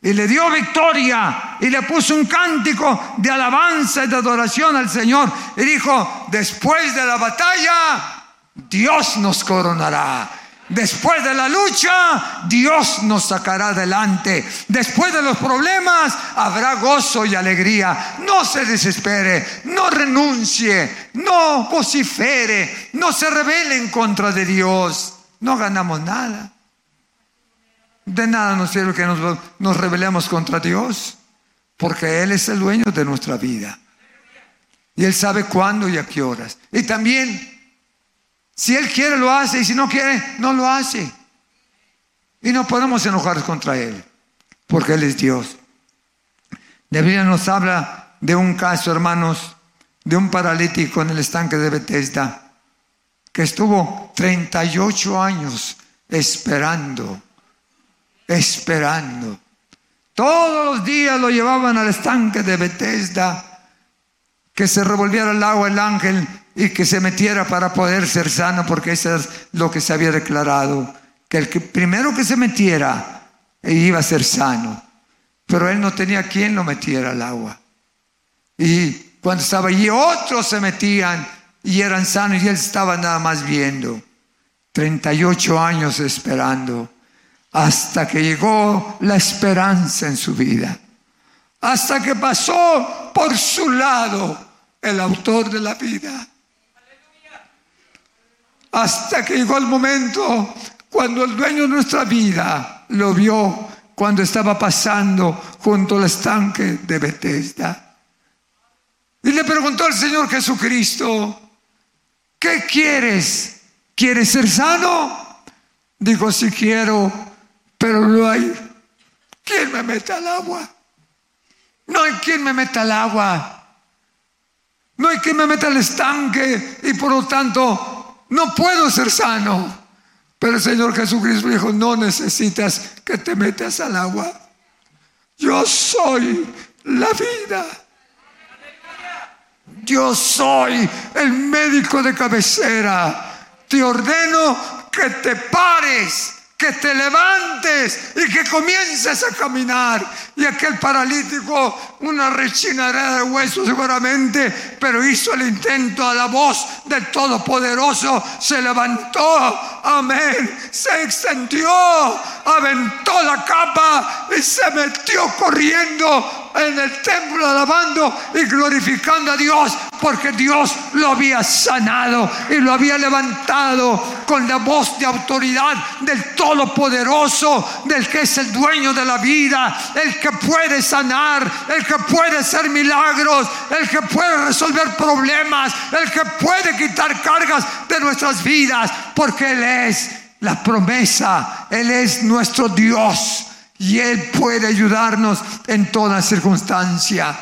Y 0.00 0.12
le 0.12 0.28
dio 0.28 0.48
victoria 0.50 1.56
y 1.60 1.70
le 1.70 1.82
puso 1.82 2.14
un 2.14 2.26
cántico 2.26 3.14
de 3.16 3.30
alabanza 3.30 4.04
y 4.04 4.06
de 4.06 4.16
adoración 4.16 4.76
al 4.76 4.88
Señor. 4.88 5.30
Y 5.56 5.62
dijo, 5.62 6.26
después 6.30 6.94
de 6.94 7.04
la 7.04 7.16
batalla, 7.16 8.24
Dios 8.54 9.16
nos 9.16 9.42
coronará. 9.42 10.28
Después 10.68 11.24
de 11.24 11.32
la 11.32 11.48
lucha, 11.48 12.42
Dios 12.46 13.02
nos 13.04 13.24
sacará 13.24 13.68
adelante. 13.68 14.46
Después 14.68 15.12
de 15.14 15.22
los 15.22 15.38
problemas, 15.38 16.16
habrá 16.36 16.74
gozo 16.74 17.24
y 17.24 17.34
alegría. 17.34 18.16
No 18.20 18.44
se 18.44 18.66
desespere, 18.66 19.62
no 19.64 19.88
renuncie, 19.88 21.10
no 21.14 21.68
vocifere, 21.70 22.90
no 22.92 23.12
se 23.12 23.30
rebele 23.30 23.76
en 23.76 23.88
contra 23.88 24.30
de 24.30 24.44
Dios. 24.44 25.14
No 25.40 25.56
ganamos 25.56 26.00
nada. 26.00 26.52
De 28.04 28.26
nada 28.26 28.54
nos 28.54 28.70
sirve 28.70 28.92
que 28.92 29.06
nos, 29.06 29.38
nos 29.58 29.76
rebelemos 29.76 30.28
contra 30.28 30.60
Dios, 30.60 31.16
porque 31.76 32.22
Él 32.22 32.32
es 32.32 32.48
el 32.48 32.58
dueño 32.58 32.84
de 32.84 33.04
nuestra 33.04 33.38
vida. 33.38 33.78
Y 34.96 35.04
Él 35.04 35.14
sabe 35.14 35.44
cuándo 35.44 35.88
y 35.88 35.96
a 35.96 36.06
qué 36.06 36.20
horas. 36.20 36.58
Y 36.72 36.82
también 36.82 37.57
si 38.58 38.74
Él 38.74 38.90
quiere, 38.90 39.16
lo 39.16 39.30
hace. 39.30 39.60
Y 39.60 39.64
si 39.64 39.72
no 39.72 39.88
quiere, 39.88 40.20
no 40.40 40.52
lo 40.52 40.68
hace. 40.68 41.08
Y 42.42 42.50
no 42.50 42.66
podemos 42.66 43.06
enojar 43.06 43.40
contra 43.44 43.78
Él. 43.78 44.04
Porque 44.66 44.94
Él 44.94 45.04
es 45.04 45.16
Dios. 45.16 45.56
La 46.90 47.00
Biblia 47.00 47.22
nos 47.22 47.48
habla 47.48 48.16
de 48.20 48.34
un 48.34 48.54
caso, 48.54 48.90
hermanos, 48.90 49.54
de 50.02 50.16
un 50.16 50.28
paralítico 50.28 51.02
en 51.02 51.10
el 51.10 51.20
estanque 51.20 51.56
de 51.56 51.70
Bethesda. 51.70 52.50
Que 53.30 53.42
estuvo 53.44 54.12
38 54.16 55.22
años 55.22 55.76
esperando. 56.08 57.22
Esperando. 58.26 59.38
Todos 60.14 60.78
los 60.78 60.84
días 60.84 61.20
lo 61.20 61.30
llevaban 61.30 61.78
al 61.78 61.86
estanque 61.86 62.42
de 62.42 62.56
Bethesda. 62.56 63.70
Que 64.52 64.66
se 64.66 64.82
revolviera 64.82 65.30
el 65.30 65.44
agua 65.44 65.68
el 65.68 65.78
ángel 65.78 66.26
y 66.58 66.70
que 66.70 66.84
se 66.84 66.98
metiera 66.98 67.46
para 67.46 67.72
poder 67.72 68.08
ser 68.08 68.28
sano, 68.28 68.66
porque 68.66 68.90
eso 68.90 69.14
es 69.14 69.28
lo 69.52 69.70
que 69.70 69.80
se 69.80 69.92
había 69.92 70.10
declarado, 70.10 70.92
que 71.28 71.38
el 71.38 71.48
que 71.48 71.60
primero 71.60 72.12
que 72.12 72.24
se 72.24 72.36
metiera 72.36 73.28
iba 73.62 74.00
a 74.00 74.02
ser 74.02 74.24
sano, 74.24 74.82
pero 75.46 75.68
él 75.68 75.80
no 75.80 75.94
tenía 75.94 76.24
quien 76.24 76.56
lo 76.56 76.64
metiera 76.64 77.12
al 77.12 77.22
agua. 77.22 77.60
Y 78.56 78.90
cuando 79.20 79.44
estaba 79.44 79.68
allí, 79.68 79.88
otros 79.88 80.48
se 80.48 80.60
metían 80.60 81.24
y 81.62 81.80
eran 81.80 82.04
sanos 82.04 82.42
y 82.42 82.48
él 82.48 82.56
estaba 82.56 82.96
nada 82.96 83.20
más 83.20 83.46
viendo. 83.46 84.02
38 84.72 85.60
años 85.60 86.00
esperando, 86.00 86.90
hasta 87.52 88.08
que 88.08 88.20
llegó 88.20 88.98
la 89.02 89.14
esperanza 89.14 90.08
en 90.08 90.16
su 90.16 90.34
vida, 90.34 90.76
hasta 91.60 92.02
que 92.02 92.16
pasó 92.16 93.12
por 93.14 93.38
su 93.38 93.70
lado 93.70 94.36
el 94.82 94.98
autor 94.98 95.50
de 95.50 95.60
la 95.60 95.74
vida 95.74 96.26
hasta 98.72 99.24
que 99.24 99.36
llegó 99.36 99.58
el 99.58 99.66
momento 99.66 100.54
cuando 100.90 101.24
el 101.24 101.36
dueño 101.36 101.62
de 101.62 101.68
nuestra 101.68 102.04
vida 102.04 102.86
lo 102.88 103.12
vio 103.14 103.68
cuando 103.94 104.22
estaba 104.22 104.58
pasando 104.58 105.32
junto 105.60 105.96
al 105.96 106.04
estanque 106.04 106.78
de 106.82 106.98
Bethesda. 106.98 107.96
Y 109.22 109.32
le 109.32 109.44
preguntó 109.44 109.84
al 109.84 109.94
Señor 109.94 110.28
Jesucristo, 110.28 111.50
¿qué 112.38 112.64
quieres? 112.70 113.60
¿Quieres 113.94 114.30
ser 114.30 114.48
sano? 114.48 115.42
Dijo, 115.98 116.30
sí 116.30 116.50
quiero, 116.50 117.12
pero 117.76 118.06
no 118.06 118.28
hay 118.28 118.54
quien 119.42 119.72
me 119.72 119.82
meta 119.82 120.18
al 120.18 120.28
agua. 120.28 120.68
No 121.88 122.02
hay 122.02 122.12
quien 122.14 122.44
me 122.44 122.52
meta 122.52 122.82
al 122.82 122.92
agua. 122.92 123.54
No 124.98 125.08
hay 125.08 125.18
quien 125.18 125.36
me 125.36 125.46
meta 125.46 125.66
al 125.66 125.76
estanque 125.76 126.78
y 126.82 126.94
por 126.94 127.10
lo 127.10 127.26
tanto 127.26 127.97
no 128.30 128.54
puedo 128.54 128.90
ser 128.90 129.10
sano. 129.10 129.86
Pero 130.38 130.56
el 130.56 130.62
Señor 130.62 130.94
Jesucristo 130.94 131.48
dijo, 131.48 131.72
no 131.72 131.96
necesitas 131.96 132.92
que 133.04 133.18
te 133.18 133.34
metas 133.34 133.80
al 133.80 133.96
agua. 133.96 134.32
Yo 135.36 135.66
soy 135.66 136.46
la 136.84 137.08
vida. 137.08 137.66
Yo 139.82 140.14
soy 140.14 140.88
el 141.14 141.32
médico 141.32 142.02
de 142.02 142.14
cabecera. 142.14 143.34
Te 143.66 143.82
ordeno 143.82 144.56
que 144.92 145.10
te 145.10 145.34
pares 145.36 146.37
que 146.58 146.72
te 146.72 146.92
levantes 146.92 148.14
y 148.16 148.32
que 148.32 148.42
comiences 148.50 149.22
a 149.22 149.32
caminar. 149.36 150.04
Y 150.34 150.44
aquel 150.44 150.76
paralítico, 150.80 151.96
una 152.00 152.30
rechinaré 152.30 153.14
de 153.18 153.22
huesos 153.22 153.64
seguramente, 153.64 154.50
pero 154.80 155.06
hizo 155.06 155.34
el 155.34 155.42
intento 155.42 156.04
a 156.04 156.14
la 156.14 156.26
voz 156.26 156.66
del 156.86 157.12
Todopoderoso, 157.12 158.20
se 158.40 158.60
levantó, 158.60 159.80
amén, 159.84 160.58
se 160.72 161.04
extendió, 161.04 161.70
aventó 162.44 163.22
la 163.22 163.44
capa 163.44 164.26
y 164.36 164.42
se 164.42 164.68
metió 164.72 165.32
corriendo 165.36 166.47
en 166.58 166.78
el 166.78 167.02
templo 167.02 167.46
alabando 167.46 168.14
y 168.34 168.44
glorificando 168.44 169.32
a 169.32 169.36
Dios 169.36 169.76
porque 170.00 170.32
Dios 170.32 170.74
lo 170.94 171.08
había 171.12 171.42
sanado 171.42 172.30
y 172.50 172.56
lo 172.56 172.72
había 172.72 172.98
levantado 172.98 174.22
con 174.26 174.46
la 174.48 174.56
voz 174.56 174.98
de 174.98 175.06
autoridad 175.06 175.74
del 176.00 176.34
Todopoderoso, 176.34 177.82
del 177.84 178.08
que 178.08 178.22
es 178.22 178.38
el 178.38 178.52
dueño 178.52 178.92
de 178.92 179.04
la 179.04 179.18
vida, 179.18 179.76
el 179.94 180.18
que 180.18 180.32
puede 180.32 180.82
sanar, 180.82 181.50
el 181.68 181.84
que 181.84 181.98
puede 181.98 182.38
hacer 182.38 182.68
milagros, 182.70 183.48
el 183.70 183.88
que 183.88 184.02
puede 184.02 184.46
resolver 184.46 184.96
problemas, 184.96 185.72
el 185.92 186.10
que 186.10 186.24
puede 186.44 186.76
quitar 186.76 187.20
cargas 187.22 187.64
de 187.88 188.00
nuestras 188.00 188.42
vidas, 188.42 188.90
porque 189.14 189.52
Él 189.52 189.62
es 189.62 190.10
la 190.40 190.62
promesa, 190.62 191.66
Él 191.70 191.90
es 191.90 192.22
nuestro 192.22 192.68
Dios 192.68 193.47
y 193.78 194.00
Él 194.00 194.30
puede 194.30 194.66
ayudarnos 194.66 195.40
en 195.66 195.90
toda 195.92 196.20
circunstancia. 196.20 197.38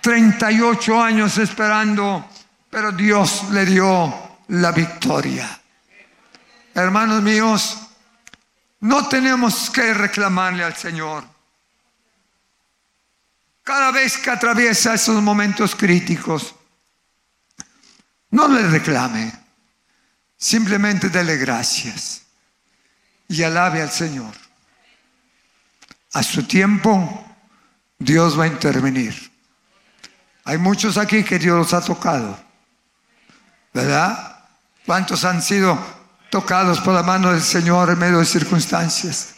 38 0.00 1.02
años 1.02 1.36
esperando, 1.38 2.28
pero 2.70 2.92
Dios 2.92 3.50
le 3.50 3.66
dio 3.66 4.38
la 4.48 4.72
victoria. 4.72 5.60
Hermanos 6.74 7.22
míos, 7.22 7.78
no 8.80 9.08
tenemos 9.08 9.70
que 9.70 9.92
reclamarle 9.92 10.64
al 10.64 10.76
Señor. 10.76 11.24
Cada 13.62 13.90
vez 13.90 14.16
que 14.18 14.30
atraviesa 14.30 14.94
esos 14.94 15.20
momentos 15.20 15.74
críticos, 15.74 16.54
no 18.30 18.46
le 18.48 18.68
reclame, 18.68 19.32
simplemente 20.36 21.08
dele 21.08 21.36
gracias 21.36 22.22
y 23.28 23.42
alabe 23.42 23.82
al 23.82 23.90
Señor. 23.90 24.45
A 26.16 26.22
su 26.22 26.44
tiempo, 26.44 27.26
Dios 27.98 28.40
va 28.40 28.44
a 28.44 28.46
intervenir. 28.46 29.30
Hay 30.44 30.56
muchos 30.56 30.96
aquí 30.96 31.22
que 31.22 31.38
Dios 31.38 31.58
los 31.58 31.74
ha 31.74 31.82
tocado, 31.82 32.40
¿verdad? 33.74 34.38
¿Cuántos 34.86 35.26
han 35.26 35.42
sido 35.42 35.78
tocados 36.30 36.80
por 36.80 36.94
la 36.94 37.02
mano 37.02 37.32
del 37.32 37.42
Señor 37.42 37.90
en 37.90 37.98
medio 37.98 38.18
de 38.20 38.24
circunstancias? 38.24 39.34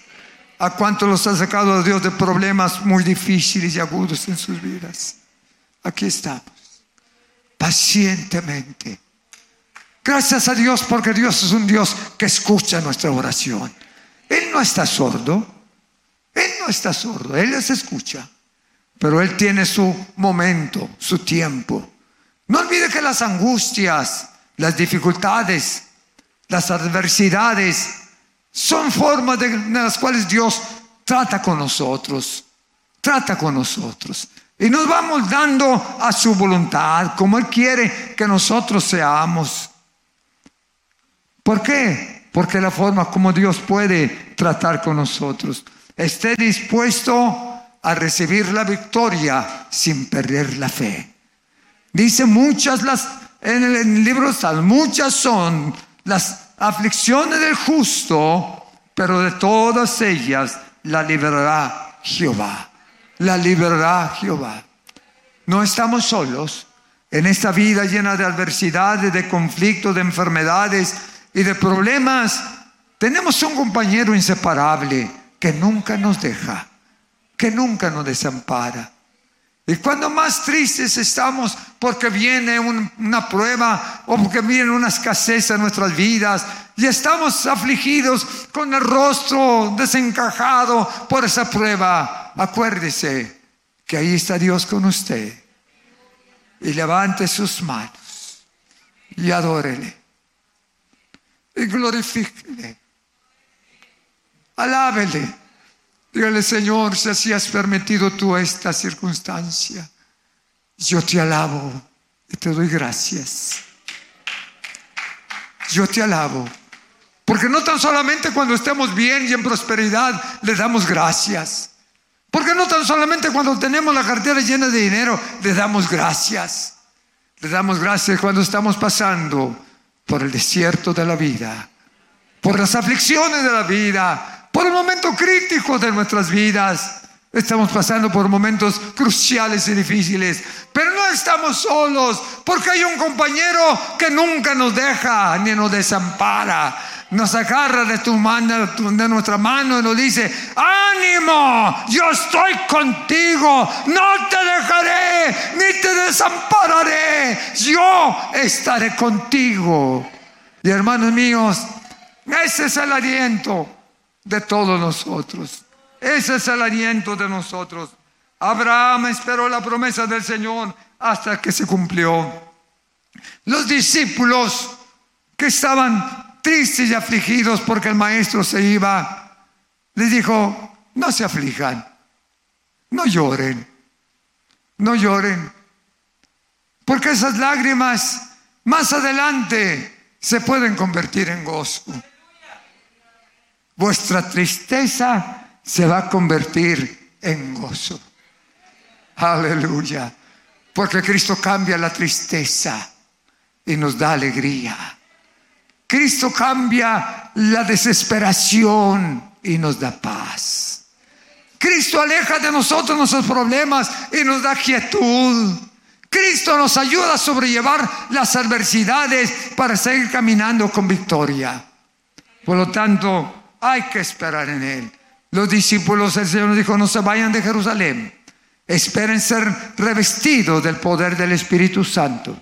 ¿A 0.61 0.71
cuántos 0.71 1.09
los 1.09 1.27
ha 1.27 1.35
sacado 1.35 1.83
Dios 1.83 2.01
de 2.01 2.13
problemas 2.13 2.87
muy 2.87 3.03
difíciles 3.03 3.75
y 3.75 3.81
agudos 3.81 4.29
en 4.29 4.37
sus 4.37 4.63
vidas? 4.63 5.17
Aquí 5.83 6.07
estamos, 6.07 6.45
pacientemente. 7.57 9.01
Gracias 10.05 10.47
a 10.47 10.55
Dios 10.55 10.85
porque 10.85 11.13
Dios 11.13 11.43
es 11.43 11.51
un 11.51 11.67
Dios 11.67 11.97
que 12.17 12.27
escucha 12.27 12.81
nuestra 12.81 13.11
oración. 13.11 13.75
Él 14.29 14.53
no 14.53 14.61
está 14.61 14.87
sordo, 14.87 15.58
Él 16.39 16.51
no 16.61 16.69
está 16.69 16.93
sordo, 16.93 17.37
Él 17.37 17.51
les 17.51 17.71
escucha. 17.71 18.29
Pero 18.99 19.21
Él 19.21 19.37
tiene 19.37 19.65
su 19.65 19.95
momento, 20.17 20.91
su 20.99 21.21
tiempo. 21.21 21.89
No 22.49 22.61
olvide 22.61 22.89
que 22.89 23.03
las 23.03 23.23
angustias, 23.23 24.29
las 24.57 24.77
dificultades, 24.77 25.85
las 26.49 26.71
adversidades 26.71 27.91
son 28.51 28.91
formas 28.91 29.39
de, 29.39 29.57
las 29.71 29.99
cuales 29.99 30.27
Dios 30.27 30.61
trata 31.05 31.41
con 31.41 31.59
nosotros, 31.59 32.45
trata 33.01 33.37
con 33.37 33.55
nosotros. 33.55 34.29
Y 34.59 34.69
nos 34.69 34.89
vamos 34.89 35.31
dando 35.31 35.99
a 36.01 36.11
su 36.13 36.35
voluntad, 36.35 37.15
como 37.17 37.39
Él 37.39 37.47
quiere 37.47 38.15
que 38.17 38.27
nosotros 38.27 38.83
seamos. 38.83 39.71
¿Por 41.43 41.63
qué? 41.63 42.29
Porque 42.33 42.61
la 42.61 42.71
forma 42.71 43.05
como 43.05 43.33
Dios 43.33 43.59
puede 43.59 44.35
tratar 44.35 44.83
con 44.83 44.97
nosotros. 44.97 45.65
Esté 45.99 46.37
dispuesto 46.37 47.61
a 47.83 47.95
recibir 47.97 48.53
la 48.53 48.63
victoria 48.63 49.67
sin 49.69 50.09
perder 50.09 50.57
la 50.57 50.69
fe. 50.69 51.13
Dice 51.93 52.25
muchas 52.25 52.85
las, 52.85 53.09
en 53.41 53.65
el, 53.65 54.05
libro 54.05 54.33
tal, 54.33 54.63
muchas 54.63 55.13
son 55.13 55.75
las 56.05 56.51
aflicciones 56.57 57.41
del 57.41 57.57
justo, 57.57 58.65
pero 58.95 59.21
de 59.23 59.33
todas 59.33 60.01
ellas 60.01 60.57
la 60.85 61.03
liberará 61.03 61.99
Jehová. 62.05 62.71
La 63.19 63.37
liberará 63.37 64.15
Jehová. 64.21 64.63
No 65.47 65.65
estamos 65.65 66.05
solos 66.05 66.69
en 67.11 67.27
esta 67.27 67.51
vida 67.51 67.85
llena 67.87 68.15
de 68.15 68.25
adversidades, 68.25 69.13
de 69.13 69.29
conflictos, 69.29 69.97
de 69.97 70.03
enfermedades 70.03 70.95
y 71.35 71.43
de 71.43 71.57
problemas. 71.57 72.41
Tenemos 72.99 73.43
un 73.43 73.57
compañero 73.57 74.15
inseparable 74.15 75.18
que 75.39 75.53
nunca 75.53 75.97
nos 75.97 76.21
deja 76.21 76.69
que 77.39 77.53
nunca 77.53 77.89
nos 77.89 78.05
desampara. 78.05 78.93
Y 79.65 79.77
cuando 79.77 80.11
más 80.11 80.45
tristes 80.45 80.97
estamos 80.97 81.57
porque 81.79 82.09
viene 82.09 82.59
una 82.59 83.29
prueba 83.29 84.03
o 84.07 84.17
porque 84.17 84.41
viene 84.41 84.71
una 84.71 84.89
escasez 84.89 85.51
en 85.51 85.61
nuestras 85.61 85.95
vidas 85.95 86.45
y 86.77 86.87
estamos 86.87 87.47
afligidos 87.47 88.27
con 88.51 88.75
el 88.75 88.81
rostro 88.81 89.75
desencajado 89.79 90.89
por 91.09 91.25
esa 91.25 91.49
prueba, 91.49 92.33
acuérdese 92.35 93.41
que 93.87 93.99
ahí 93.99 94.15
está 94.15 94.39
Dios 94.39 94.67
con 94.67 94.85
usted. 94.85 95.33
Y 96.61 96.73
levante 96.73 97.29
sus 97.29 97.63
manos 97.63 98.43
y 99.17 99.31
adórele. 99.31 99.97
Y 101.55 101.67
glorifíquele. 101.67 102.88
Alábele 104.59 105.39
Dígale, 106.13 106.43
Señor, 106.43 106.97
si 106.97 107.11
así 107.11 107.33
has 107.33 107.49
permitido 107.49 108.11
tú 108.11 108.37
esta 108.37 108.73
circunstancia, 108.73 109.89
yo 110.77 111.03
te 111.03 111.21
alabo 111.21 111.71
y 112.29 112.37
te 112.37 112.51
doy 112.51 112.69
gracias. 112.69 113.61
Yo 115.71 115.87
te 115.87 116.03
alabo. 116.03 116.49
Porque 117.25 117.49
no 117.49 117.63
tan 117.63 117.79
solamente 117.79 118.31
cuando 118.31 118.55
estemos 118.55 118.95
bien 118.95 119.29
y 119.29 119.35
en 119.35 119.43
prosperidad 119.43 120.41
le 120.43 120.55
damos 120.55 120.87
gracias. 120.87 121.71
Porque 122.31 122.55
no 122.55 122.67
tan 122.67 122.87
solamente 122.87 123.31
cuando 123.31 123.59
tenemos 123.59 123.95
la 123.95 124.03
cartera 124.03 124.41
llena 124.41 124.69
de 124.69 124.81
dinero 124.81 125.21
le 125.43 125.53
damos 125.53 125.91
gracias. 125.91 126.79
Le 127.41 127.49
damos 127.49 127.79
gracias 127.79 128.19
cuando 128.19 128.41
estamos 128.41 128.77
pasando 128.77 129.67
por 130.07 130.23
el 130.23 130.33
desierto 130.33 130.95
de 130.95 131.05
la 131.05 131.17
vida, 131.17 131.69
por 132.41 132.59
las 132.59 132.75
aflicciones 132.75 133.45
de 133.45 133.53
la 133.53 133.63
vida, 133.63 134.38
por 134.53 134.67
un 134.67 134.73
momento 134.73 135.15
crítico 135.15 135.79
de 135.79 135.93
nuestras 135.93 136.31
vidas. 136.31 137.03
Estamos 137.31 137.71
pasando 137.71 138.11
por 138.11 138.27
momentos 138.27 138.81
cruciales 138.97 139.69
y 139.69 139.75
difíciles, 139.75 140.43
pero 140.73 140.91
no 140.93 141.07
estamos 141.09 141.61
solos, 141.61 142.23
porque 142.43 142.71
hay 142.71 142.85
un 142.85 142.97
compañero 142.97 143.79
que 143.99 144.11
nunca 144.11 144.55
nos 144.55 144.75
deja 144.75 145.37
ni 145.39 145.53
nos 145.53 145.71
desampara. 145.71 146.77
Nos 147.11 147.35
agarra 147.35 147.85
de 147.85 147.99
de 147.99 149.09
nuestra 149.09 149.39
mano 149.39 149.79
y 149.79 149.83
nos 149.83 149.97
dice, 149.97 150.31
ánimo, 150.57 151.85
yo 151.89 152.11
estoy 152.11 152.53
contigo, 152.69 153.71
no 153.87 154.29
te 154.29 154.37
dejaré 154.45 155.37
ni 155.55 155.81
te 155.81 155.95
desampararé, 155.95 157.39
yo 157.57 158.31
estaré 158.35 158.95
contigo. 158.95 160.07
Y 160.63 160.69
hermanos 160.69 161.13
míos, 161.13 161.63
ese 162.45 162.67
es 162.67 162.77
el 162.77 162.93
aliento 162.93 163.78
de 164.29 164.43
todos 164.43 164.79
nosotros. 164.79 165.65
Ese 166.01 166.37
es 166.37 166.49
el 166.49 166.61
aliento 166.61 167.17
de 167.17 167.29
nosotros. 167.29 167.91
Abraham 168.39 169.07
esperó 169.07 169.49
la 169.49 169.63
promesa 169.63 170.07
del 170.07 170.23
Señor 170.23 170.75
hasta 170.99 171.41
que 171.41 171.51
se 171.51 171.67
cumplió. 171.67 172.31
Los 173.47 173.67
discípulos 173.67 174.71
que 175.37 175.47
estaban 175.47 176.41
tristes 176.43 176.91
y 176.91 176.95
afligidos 176.95 177.61
porque 177.63 177.89
el 177.89 177.95
maestro 177.95 178.45
se 178.45 178.63
iba, 178.63 179.47
les 179.95 180.11
dijo, 180.11 180.77
no 180.95 181.11
se 181.11 181.25
aflijan, 181.25 181.85
no 182.91 183.07
lloren, 183.07 183.67
no 184.77 184.95
lloren, 184.95 185.53
porque 186.85 187.11
esas 187.11 187.39
lágrimas 187.39 188.31
más 188.65 188.93
adelante 188.93 190.15
se 190.21 190.41
pueden 190.41 190.77
convertir 190.77 191.29
en 191.31 191.45
gozo. 191.45 191.83
Vuestra 193.79 194.29
tristeza 194.29 195.61
se 195.63 195.87
va 195.87 195.99
a 195.99 196.09
convertir 196.11 197.15
en 197.23 197.55
gozo. 197.55 198.01
Aleluya. 199.15 200.13
Porque 200.75 201.01
Cristo 201.01 201.37
cambia 201.37 201.79
la 201.79 201.93
tristeza 201.93 202.91
y 203.65 203.77
nos 203.77 203.97
da 203.97 204.15
alegría. 204.15 204.77
Cristo 205.87 206.33
cambia 206.33 207.31
la 207.37 207.63
desesperación 207.63 209.35
y 209.45 209.59
nos 209.59 209.79
da 209.79 209.93
paz. 209.93 210.87
Cristo 211.57 212.03
aleja 212.03 212.41
de 212.41 212.51
nosotros 212.51 212.99
nuestros 212.99 213.27
problemas 213.27 213.93
y 214.13 214.25
nos 214.25 214.43
da 214.43 214.57
quietud. 214.57 215.57
Cristo 216.11 216.59
nos 216.59 216.77
ayuda 216.77 217.15
a 217.15 217.19
sobrellevar 217.19 217.89
las 218.11 218.35
adversidades 218.35 219.53
para 219.55 219.77
seguir 219.77 220.11
caminando 220.11 220.69
con 220.69 220.89
victoria. 220.89 221.65
Por 222.45 222.57
lo 222.57 222.73
tanto, 222.73 223.38
hay 223.61 223.83
que 223.83 224.01
esperar 224.01 224.49
en 224.49 224.63
Él. 224.63 224.93
Los 225.31 225.49
discípulos 225.49 226.15
del 226.15 226.27
Señor 226.27 226.55
dijo, 226.55 226.79
no 226.79 226.87
se 226.87 227.01
vayan 227.01 227.33
de 227.33 227.43
Jerusalén. 227.43 228.13
Esperen 228.67 229.21
ser 229.21 229.45
revestidos 229.77 230.63
del 230.63 230.77
poder 230.77 231.17
del 231.17 231.33
Espíritu 231.33 231.85
Santo. 231.85 232.39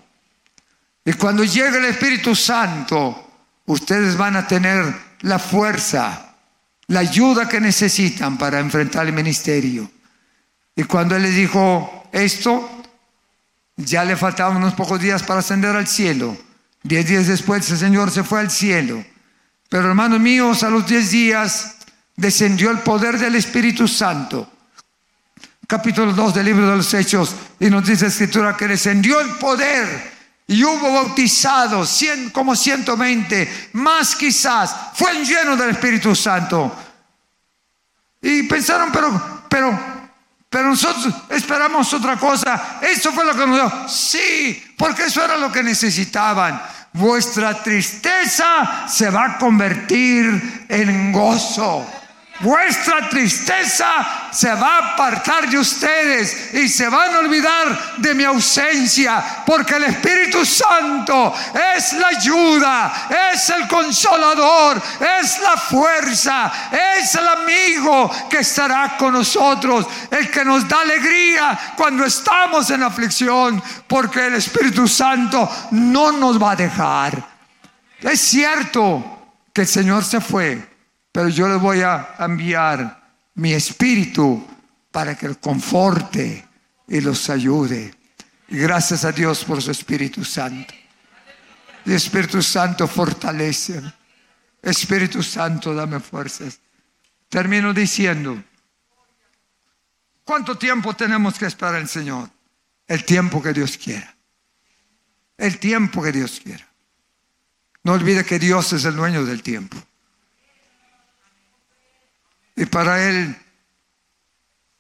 Y 1.05 1.13
cuando 1.15 1.45
llegue 1.45 1.79
el 1.79 1.85
Espíritu 1.87 2.35
Santo, 2.35 3.31
ustedes 3.67 4.17
van 4.17 4.37
a 4.37 4.47
tener 4.47 4.93
la 5.21 5.39
fuerza, 5.39 6.35
la 6.89 7.01
ayuda 7.01 7.49
que 7.49 7.61
necesitan 7.61 8.37
para 8.37 8.59
enfrentar 8.59 9.07
el 9.07 9.13
ministerio. 9.13 9.91
Y 10.75 10.85
cuando 10.85 11.17
Él 11.17 11.23
les 11.23 11.35
dijo 11.35 12.09
esto, 12.13 12.83
ya 13.77 14.05
le 14.05 14.17
faltaban 14.17 14.57
unos 14.57 14.75
pocos 14.75 15.01
días 15.01 15.23
para 15.23 15.41
ascender 15.41 15.77
al 15.77 15.87
cielo. 15.87 16.37
Diez 16.83 17.07
días 17.07 17.27
después 17.27 17.71
el 17.71 17.79
Señor 17.79 18.11
se 18.11 18.25
fue 18.25 18.41
al 18.41 18.51
cielo. 18.51 19.05
Pero 19.69 19.89
hermanos 19.89 20.21
míos, 20.21 20.63
a 20.63 20.71
los 20.71 20.87
diez 20.87 21.11
días 21.11 21.77
descendió 22.17 22.71
el 22.71 22.79
poder 22.81 23.19
del 23.19 23.35
Espíritu 23.35 23.87
Santo 23.87 24.51
capítulo 25.67 26.13
2 26.13 26.35
del 26.35 26.47
libro 26.47 26.71
de 26.71 26.77
los 26.77 26.95
Hechos, 26.95 27.35
y 27.59 27.69
nos 27.69 27.85
dice 27.87 28.05
la 28.05 28.11
escritura 28.11 28.57
que 28.57 28.69
descendió 28.69 29.21
el 29.21 29.31
poder 29.31 30.15
y 30.47 30.63
hubo 30.63 30.93
bautizados 30.93 32.05
como 32.33 32.55
120, 32.55 33.71
más 33.73 34.15
quizás, 34.15 34.75
fue 34.95 35.25
lleno 35.25 35.57
del 35.57 35.71
Espíritu 35.71 36.15
Santo. 36.15 36.73
Y 38.23 38.45
pensaron, 38.45 38.93
pero, 38.93 39.45
pero, 39.49 39.79
pero 40.49 40.69
nosotros 40.69 41.13
esperamos 41.31 41.93
otra 41.93 42.17
cosa. 42.17 42.79
Eso 42.81 43.13
fue 43.13 43.25
lo 43.25 43.33
que 43.33 43.47
nos 43.47 43.57
dio. 43.57 43.89
Sí, 43.89 44.75
porque 44.79 45.05
eso 45.05 45.25
era 45.25 45.37
lo 45.37 45.51
que 45.51 45.65
necesitaban. 45.65 46.63
Vuestra 46.97 47.63
tristeza 47.63 48.87
se 48.89 49.11
va 49.11 49.25
a 49.25 49.39
convertir 49.39 50.65
en 50.69 51.13
gozo. 51.13 52.06
Vuestra 52.41 53.09
tristeza 53.09 54.29
se 54.31 54.53
va 54.55 54.77
a 54.77 54.93
apartar 54.93 55.49
de 55.49 55.59
ustedes 55.59 56.53
y 56.53 56.69
se 56.69 56.89
van 56.89 57.15
a 57.15 57.19
olvidar 57.21 57.97
de 57.97 58.15
mi 58.15 58.25
ausencia, 58.25 59.43
porque 59.47 59.77
el 59.77 59.85
Espíritu 59.85 60.45
Santo 60.45 61.35
es 61.77 61.95
la 61.95 62.09
ayuda, 62.09 63.09
es 63.33 63.49
el 63.51 63.67
consolador, 63.67 64.83
es 65.21 65.39
la 65.41 65.57
fuerza, 65.57 66.53
es 66.99 67.15
el 67.15 67.27
amigo 67.27 68.11
que 68.29 68.39
estará 68.39 68.97
con 68.99 69.15
nosotros, 69.15 69.87
el 70.11 70.31
que 70.31 70.45
nos 70.45 70.69
da 70.69 70.83
alegría 70.83 71.59
cuando 71.75 72.05
estamos 72.05 72.71
en 72.71 72.83
aflicción, 72.83 73.63
porque 73.87 74.27
el 74.27 74.35
Espíritu 74.35 74.87
Santo 74.87 75.51
no 75.71 76.13
nos 76.13 76.43
va 76.43 76.51
a 76.53 76.57
dejar. 76.57 77.25
Es 78.01 78.21
cierto 78.21 79.33
que 79.55 79.63
el 79.63 79.67
Señor 79.67 80.05
se 80.05 80.21
fue 80.21 80.76
pero 81.17 81.31
yo 81.31 81.49
les 81.49 81.59
voy 81.59 81.81
a 81.81 82.15
enviar 82.19 83.15
mi 83.37 83.55
espíritu 83.55 84.47
para 84.91 85.17
que 85.17 85.25
el 85.25 85.39
conforte 85.39 86.47
y 86.87 87.01
los 87.01 87.31
ayude. 87.31 87.95
Gracias 88.49 89.03
a 89.07 89.13
Dios 89.13 89.43
por 89.43 89.63
su 89.63 89.71
Espíritu 89.71 90.23
Santo. 90.27 90.75
El 91.87 91.93
Espíritu 91.93 92.43
Santo 92.43 92.87
fortalece. 92.87 93.81
Espíritu 94.61 95.23
Santo, 95.23 95.75
dame 95.75 96.01
fuerzas. 96.01 96.61
Termino 97.31 97.73
diciendo, 97.73 98.45
¿cuánto 100.23 100.59
tiempo 100.59 100.93
tenemos 100.93 101.39
que 101.39 101.47
esperar 101.47 101.77
el 101.77 101.89
Señor? 101.89 102.29
El 102.87 103.07
tiempo 103.07 103.43
que 103.43 103.55
Dios 103.55 103.79
quiera. 103.79 104.15
El 105.39 105.59
tiempo 105.59 106.03
que 106.03 106.13
Dios 106.13 106.43
quiera. 106.45 106.69
No 107.85 107.95
olvide 107.95 108.23
que 108.23 108.39
Dios 108.39 108.75
es 108.75 108.85
el 108.85 108.97
dueño 108.97 109.25
del 109.25 109.43
tiempo. 109.43 109.79
Y 112.57 112.65
para 112.65 113.07
Él, 113.07 113.37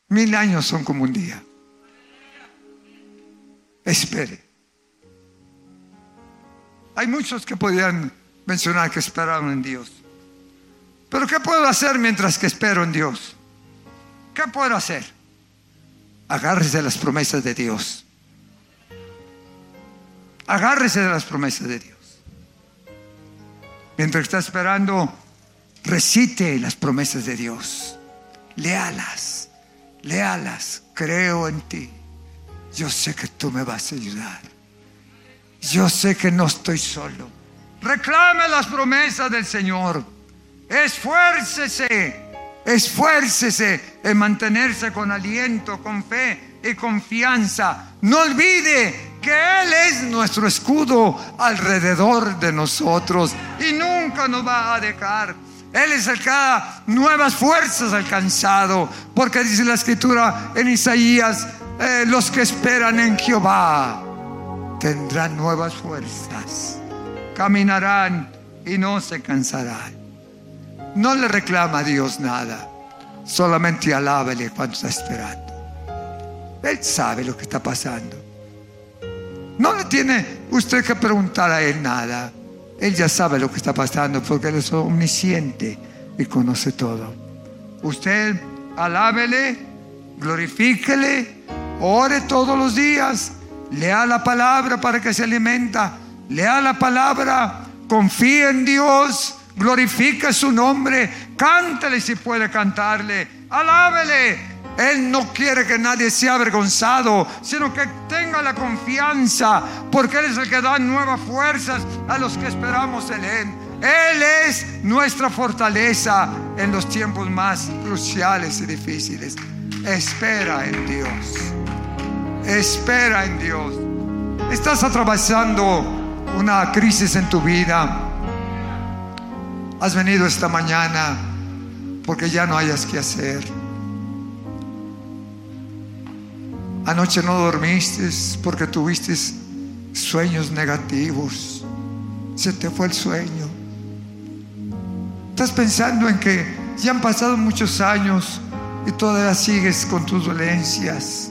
mil 0.08 0.34
años 0.34 0.66
son 0.66 0.82
como 0.82 1.04
un 1.04 1.12
día. 1.12 1.42
Espere. 3.84 4.42
Hay 6.96 7.06
muchos 7.06 7.44
que 7.44 7.56
podían 7.56 8.10
mencionar 8.46 8.90
que 8.90 9.00
esperaron 9.00 9.52
en 9.52 9.62
Dios. 9.62 9.92
Pero 11.10 11.26
¿qué 11.26 11.38
puedo 11.38 11.66
hacer 11.66 11.98
mientras 11.98 12.38
que 12.38 12.46
espero 12.46 12.82
en 12.82 12.92
Dios? 12.92 13.36
¿Qué 14.34 14.44
puedo 14.44 14.74
hacer? 14.74 15.04
Agárrese 16.28 16.78
de 16.78 16.82
las 16.82 16.96
promesas 16.96 17.44
de 17.44 17.54
Dios. 17.54 18.04
Agárrese 20.46 21.00
de 21.00 21.10
las 21.10 21.24
promesas 21.24 21.68
de 21.68 21.78
Dios. 21.78 21.96
Mientras 23.98 24.22
está 24.22 24.38
esperando, 24.38 25.12
recite 25.86 26.58
las 26.58 26.74
promesas 26.74 27.24
de 27.24 27.36
Dios. 27.36 27.98
Léalas, 28.56 29.48
léalas. 30.02 30.82
Creo 30.94 31.48
en 31.48 31.60
ti. 31.62 31.90
Yo 32.74 32.90
sé 32.90 33.14
que 33.14 33.28
tú 33.28 33.50
me 33.50 33.64
vas 33.64 33.92
a 33.92 33.94
ayudar. 33.94 34.40
Yo 35.60 35.88
sé 35.88 36.16
que 36.16 36.30
no 36.30 36.46
estoy 36.46 36.78
solo. 36.78 37.28
Reclame 37.80 38.48
las 38.48 38.66
promesas 38.66 39.30
del 39.30 39.44
Señor. 39.44 40.02
Esfuércese, 40.68 42.16
esfuércese 42.64 43.98
en 44.02 44.16
mantenerse 44.16 44.92
con 44.92 45.12
aliento, 45.12 45.82
con 45.82 46.04
fe 46.04 46.58
y 46.62 46.74
confianza. 46.74 47.92
No 48.02 48.20
olvide 48.20 49.18
que 49.20 49.30
Él 49.62 49.72
es 49.88 50.02
nuestro 50.04 50.46
escudo 50.46 51.18
alrededor 51.38 52.38
de 52.40 52.52
nosotros 52.52 53.34
y 53.60 53.72
nunca 53.72 54.28
nos 54.28 54.46
va 54.46 54.74
a 54.74 54.80
dejar. 54.80 55.45
Él 55.76 55.92
es 55.92 56.06
el 56.06 56.18
que 56.18 56.30
da 56.30 56.80
nuevas 56.86 57.34
fuerzas 57.34 57.92
alcanzado. 57.92 58.88
Porque 59.14 59.44
dice 59.44 59.62
la 59.62 59.74
escritura 59.74 60.52
en 60.54 60.68
Isaías, 60.68 61.46
eh, 61.78 62.04
los 62.06 62.30
que 62.30 62.40
esperan 62.40 62.98
en 62.98 63.18
Jehová 63.18 64.02
tendrán 64.80 65.36
nuevas 65.36 65.74
fuerzas. 65.74 66.78
Caminarán 67.36 68.30
y 68.64 68.78
no 68.78 69.02
se 69.02 69.20
cansarán. 69.20 69.94
No 70.94 71.14
le 71.14 71.28
reclama 71.28 71.80
a 71.80 71.84
Dios 71.84 72.20
nada. 72.20 72.70
Solamente 73.26 73.92
alábele 73.92 74.48
cuando 74.48 74.74
está 74.74 74.88
esperando. 74.88 75.52
Él 76.62 76.82
sabe 76.82 77.22
lo 77.22 77.36
que 77.36 77.42
está 77.42 77.62
pasando. 77.62 78.16
No 79.58 79.74
le 79.74 79.84
tiene 79.84 80.24
usted 80.50 80.82
que 80.82 80.94
preguntar 80.94 81.50
a 81.50 81.60
Él 81.60 81.82
nada. 81.82 82.32
Él 82.80 82.94
ya 82.94 83.08
sabe 83.08 83.38
lo 83.38 83.50
que 83.50 83.56
está 83.56 83.72
pasando 83.72 84.22
porque 84.22 84.48
Él 84.48 84.56
es 84.56 84.72
omnisciente 84.72 85.78
y 86.18 86.24
conoce 86.26 86.72
todo. 86.72 87.14
Usted 87.82 88.40
alábele, 88.76 89.58
glorifíquele, 90.18 91.44
ore 91.80 92.22
todos 92.22 92.58
los 92.58 92.74
días, 92.74 93.32
lea 93.70 94.06
la 94.06 94.22
palabra 94.22 94.80
para 94.80 95.00
que 95.00 95.14
se 95.14 95.24
alimenta, 95.24 95.98
lea 96.28 96.60
la 96.60 96.78
palabra, 96.78 97.64
confíe 97.88 98.50
en 98.50 98.64
Dios, 98.64 99.36
glorifique 99.56 100.32
su 100.32 100.52
nombre, 100.52 101.10
cántale 101.36 102.00
si 102.00 102.14
puede 102.14 102.50
cantarle, 102.50 103.28
alábele 103.48 104.55
él 104.76 105.10
no 105.10 105.32
quiere 105.32 105.66
que 105.66 105.78
nadie 105.78 106.10
sea 106.10 106.34
avergonzado, 106.34 107.26
sino 107.40 107.72
que 107.72 107.86
tenga 108.08 108.42
la 108.42 108.54
confianza, 108.54 109.62
porque 109.90 110.18
Él 110.18 110.26
es 110.26 110.36
el 110.36 110.50
que 110.50 110.60
da 110.60 110.78
nuevas 110.78 111.20
fuerzas 111.20 111.82
a 112.08 112.18
los 112.18 112.36
que 112.36 112.46
esperamos 112.46 113.10
en 113.10 113.24
Él. 113.24 113.48
Él 113.80 114.22
es 114.46 114.82
nuestra 114.82 115.30
fortaleza 115.30 116.28
en 116.58 116.72
los 116.72 116.88
tiempos 116.88 117.28
más 117.30 117.68
cruciales 117.84 118.60
y 118.60 118.66
difíciles. 118.66 119.36
Espera 119.84 120.66
en 120.66 120.86
Dios. 120.86 121.52
Espera 122.44 123.24
en 123.24 123.38
Dios. 123.38 123.74
Estás 124.50 124.82
atravesando 124.82 125.80
una 126.38 126.70
crisis 126.72 127.16
en 127.16 127.28
tu 127.30 127.40
vida. 127.40 127.98
Has 129.80 129.94
venido 129.94 130.26
esta 130.26 130.48
mañana 130.48 131.16
porque 132.04 132.30
ya 132.30 132.46
no 132.46 132.56
hayas 132.56 132.86
que 132.86 132.98
hacer. 132.98 133.55
Anoche 136.86 137.20
no 137.20 137.34
dormiste 137.34 138.08
porque 138.44 138.68
tuviste 138.68 139.14
sueños 139.92 140.52
negativos. 140.52 141.64
Se 142.36 142.52
te 142.52 142.70
fue 142.70 142.86
el 142.86 142.92
sueño. 142.92 143.48
Estás 145.30 145.50
pensando 145.50 146.08
en 146.08 146.20
que 146.20 146.46
ya 146.78 146.92
han 146.92 147.00
pasado 147.00 147.36
muchos 147.36 147.80
años 147.80 148.40
y 148.86 148.92
todavía 148.92 149.34
sigues 149.34 149.84
con 149.84 150.06
tus 150.06 150.26
dolencias. 150.26 151.30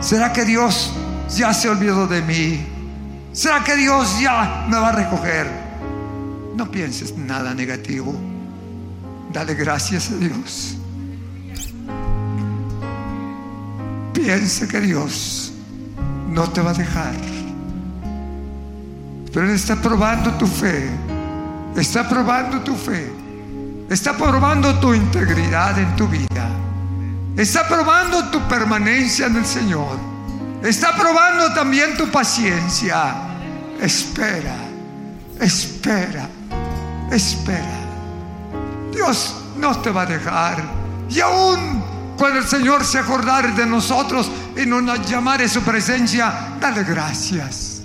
¿Será 0.00 0.32
que 0.32 0.46
Dios 0.46 0.90
ya 1.36 1.52
se 1.52 1.68
olvidó 1.68 2.06
de 2.06 2.22
mí? 2.22 2.66
¿Será 3.32 3.62
que 3.62 3.76
Dios 3.76 4.18
ya 4.20 4.66
me 4.70 4.76
va 4.78 4.88
a 4.88 4.92
recoger? 4.92 5.48
No 6.56 6.70
pienses 6.70 7.14
nada 7.14 7.52
negativo. 7.54 8.14
Dale 9.32 9.54
gracias 9.54 10.10
a 10.10 10.16
Dios. 10.16 10.76
Piensa 14.22 14.68
que 14.68 14.80
Dios 14.80 15.50
no 16.28 16.48
te 16.50 16.60
va 16.60 16.72
a 16.72 16.74
dejar. 16.74 17.14
Pero 19.32 19.46
Él 19.46 19.52
está 19.52 19.76
probando 19.76 20.30
tu 20.34 20.46
fe. 20.46 20.90
Está 21.74 22.06
probando 22.06 22.60
tu 22.60 22.74
fe. 22.74 23.10
Está 23.88 24.16
probando 24.16 24.78
tu 24.78 24.92
integridad 24.92 25.78
en 25.78 25.96
tu 25.96 26.06
vida. 26.06 26.50
Está 27.34 27.66
probando 27.66 28.28
tu 28.30 28.40
permanencia 28.46 29.26
en 29.26 29.36
el 29.36 29.46
Señor. 29.46 29.98
Está 30.62 30.94
probando 30.94 31.54
también 31.54 31.96
tu 31.96 32.06
paciencia. 32.10 33.14
Espera, 33.80 34.56
espera, 35.40 36.28
espera. 37.10 37.80
Dios 38.92 39.34
no 39.56 39.74
te 39.80 39.90
va 39.90 40.02
a 40.02 40.06
dejar. 40.06 40.62
Y 41.08 41.20
aún 41.20 41.79
cuando 42.20 42.38
el 42.40 42.46
Señor 42.46 42.84
se 42.84 42.98
acordare 42.98 43.52
de 43.52 43.64
nosotros 43.64 44.30
y 44.54 44.66
nos 44.66 45.08
llamare 45.08 45.48
su 45.48 45.62
presencia, 45.62 46.54
dale 46.60 46.84
gracias. 46.84 47.80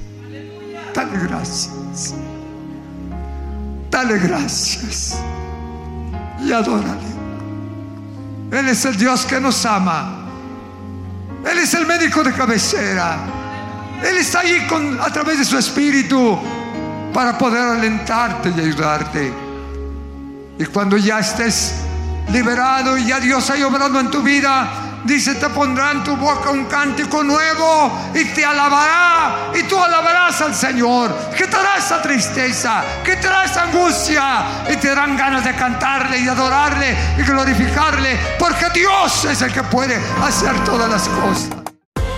Dale 0.94 1.18
gracias. 1.26 2.14
Dale 3.90 4.20
gracias. 4.20 5.18
Y 6.44 6.52
adórale. 6.52 7.08
Él 8.52 8.68
es 8.68 8.84
el 8.84 8.98
Dios 8.98 9.26
que 9.26 9.40
nos 9.40 9.66
ama. 9.66 10.28
Él 11.50 11.58
es 11.60 11.74
el 11.74 11.86
médico 11.86 12.22
de 12.22 12.34
cabecera. 12.34 13.18
Él 14.04 14.18
está 14.18 14.42
ahí 14.42 14.68
con, 14.68 15.00
a 15.00 15.14
través 15.14 15.40
de 15.40 15.46
su 15.46 15.58
espíritu 15.58 16.38
para 17.14 17.38
poder 17.38 17.62
alentarte 17.62 18.50
y 18.50 18.60
ayudarte. 18.60 19.34
Y 20.60 20.66
cuando 20.66 20.98
ya 20.98 21.20
estés 21.20 21.85
liberado 22.32 22.98
y 22.98 23.08
ya 23.08 23.20
Dios 23.20 23.50
haya 23.50 23.68
obrado 23.68 24.00
en 24.00 24.10
tu 24.12 24.22
vida, 24.22 24.86
Dice, 25.06 25.36
te 25.36 25.50
pondrá 25.50 25.92
en 25.92 26.04
tu 26.04 26.16
boca 26.18 26.50
un 26.50 26.66
cántico 26.66 27.24
nuevo 27.24 28.10
y 28.16 28.26
te 28.26 28.44
alabará. 28.44 29.52
Y 29.54 29.62
tú 29.64 29.80
alabarás 29.80 30.42
al 30.42 30.56
Señor. 30.56 31.16
Quitará 31.38 31.78
esa 31.78 32.02
tristeza, 32.02 32.84
quitará 33.06 33.46
esa 33.46 33.64
angustia. 33.66 34.66
Y 34.68 34.78
te 34.78 34.88
darán 34.88 35.16
ganas 35.16 35.46
de 35.46 35.54
cantarle 35.54 36.18
y 36.18 36.24
de 36.24 36.32
adorarle 36.32 36.98
y 37.20 37.22
glorificarle. 37.22 38.18
Porque 38.40 38.66
Dios 38.74 39.26
es 39.26 39.44
el 39.44 39.54
que 39.54 39.62
puede 39.62 40.02
hacer 40.24 40.64
todas 40.64 40.90
las 40.90 41.08
cosas. 41.08 41.75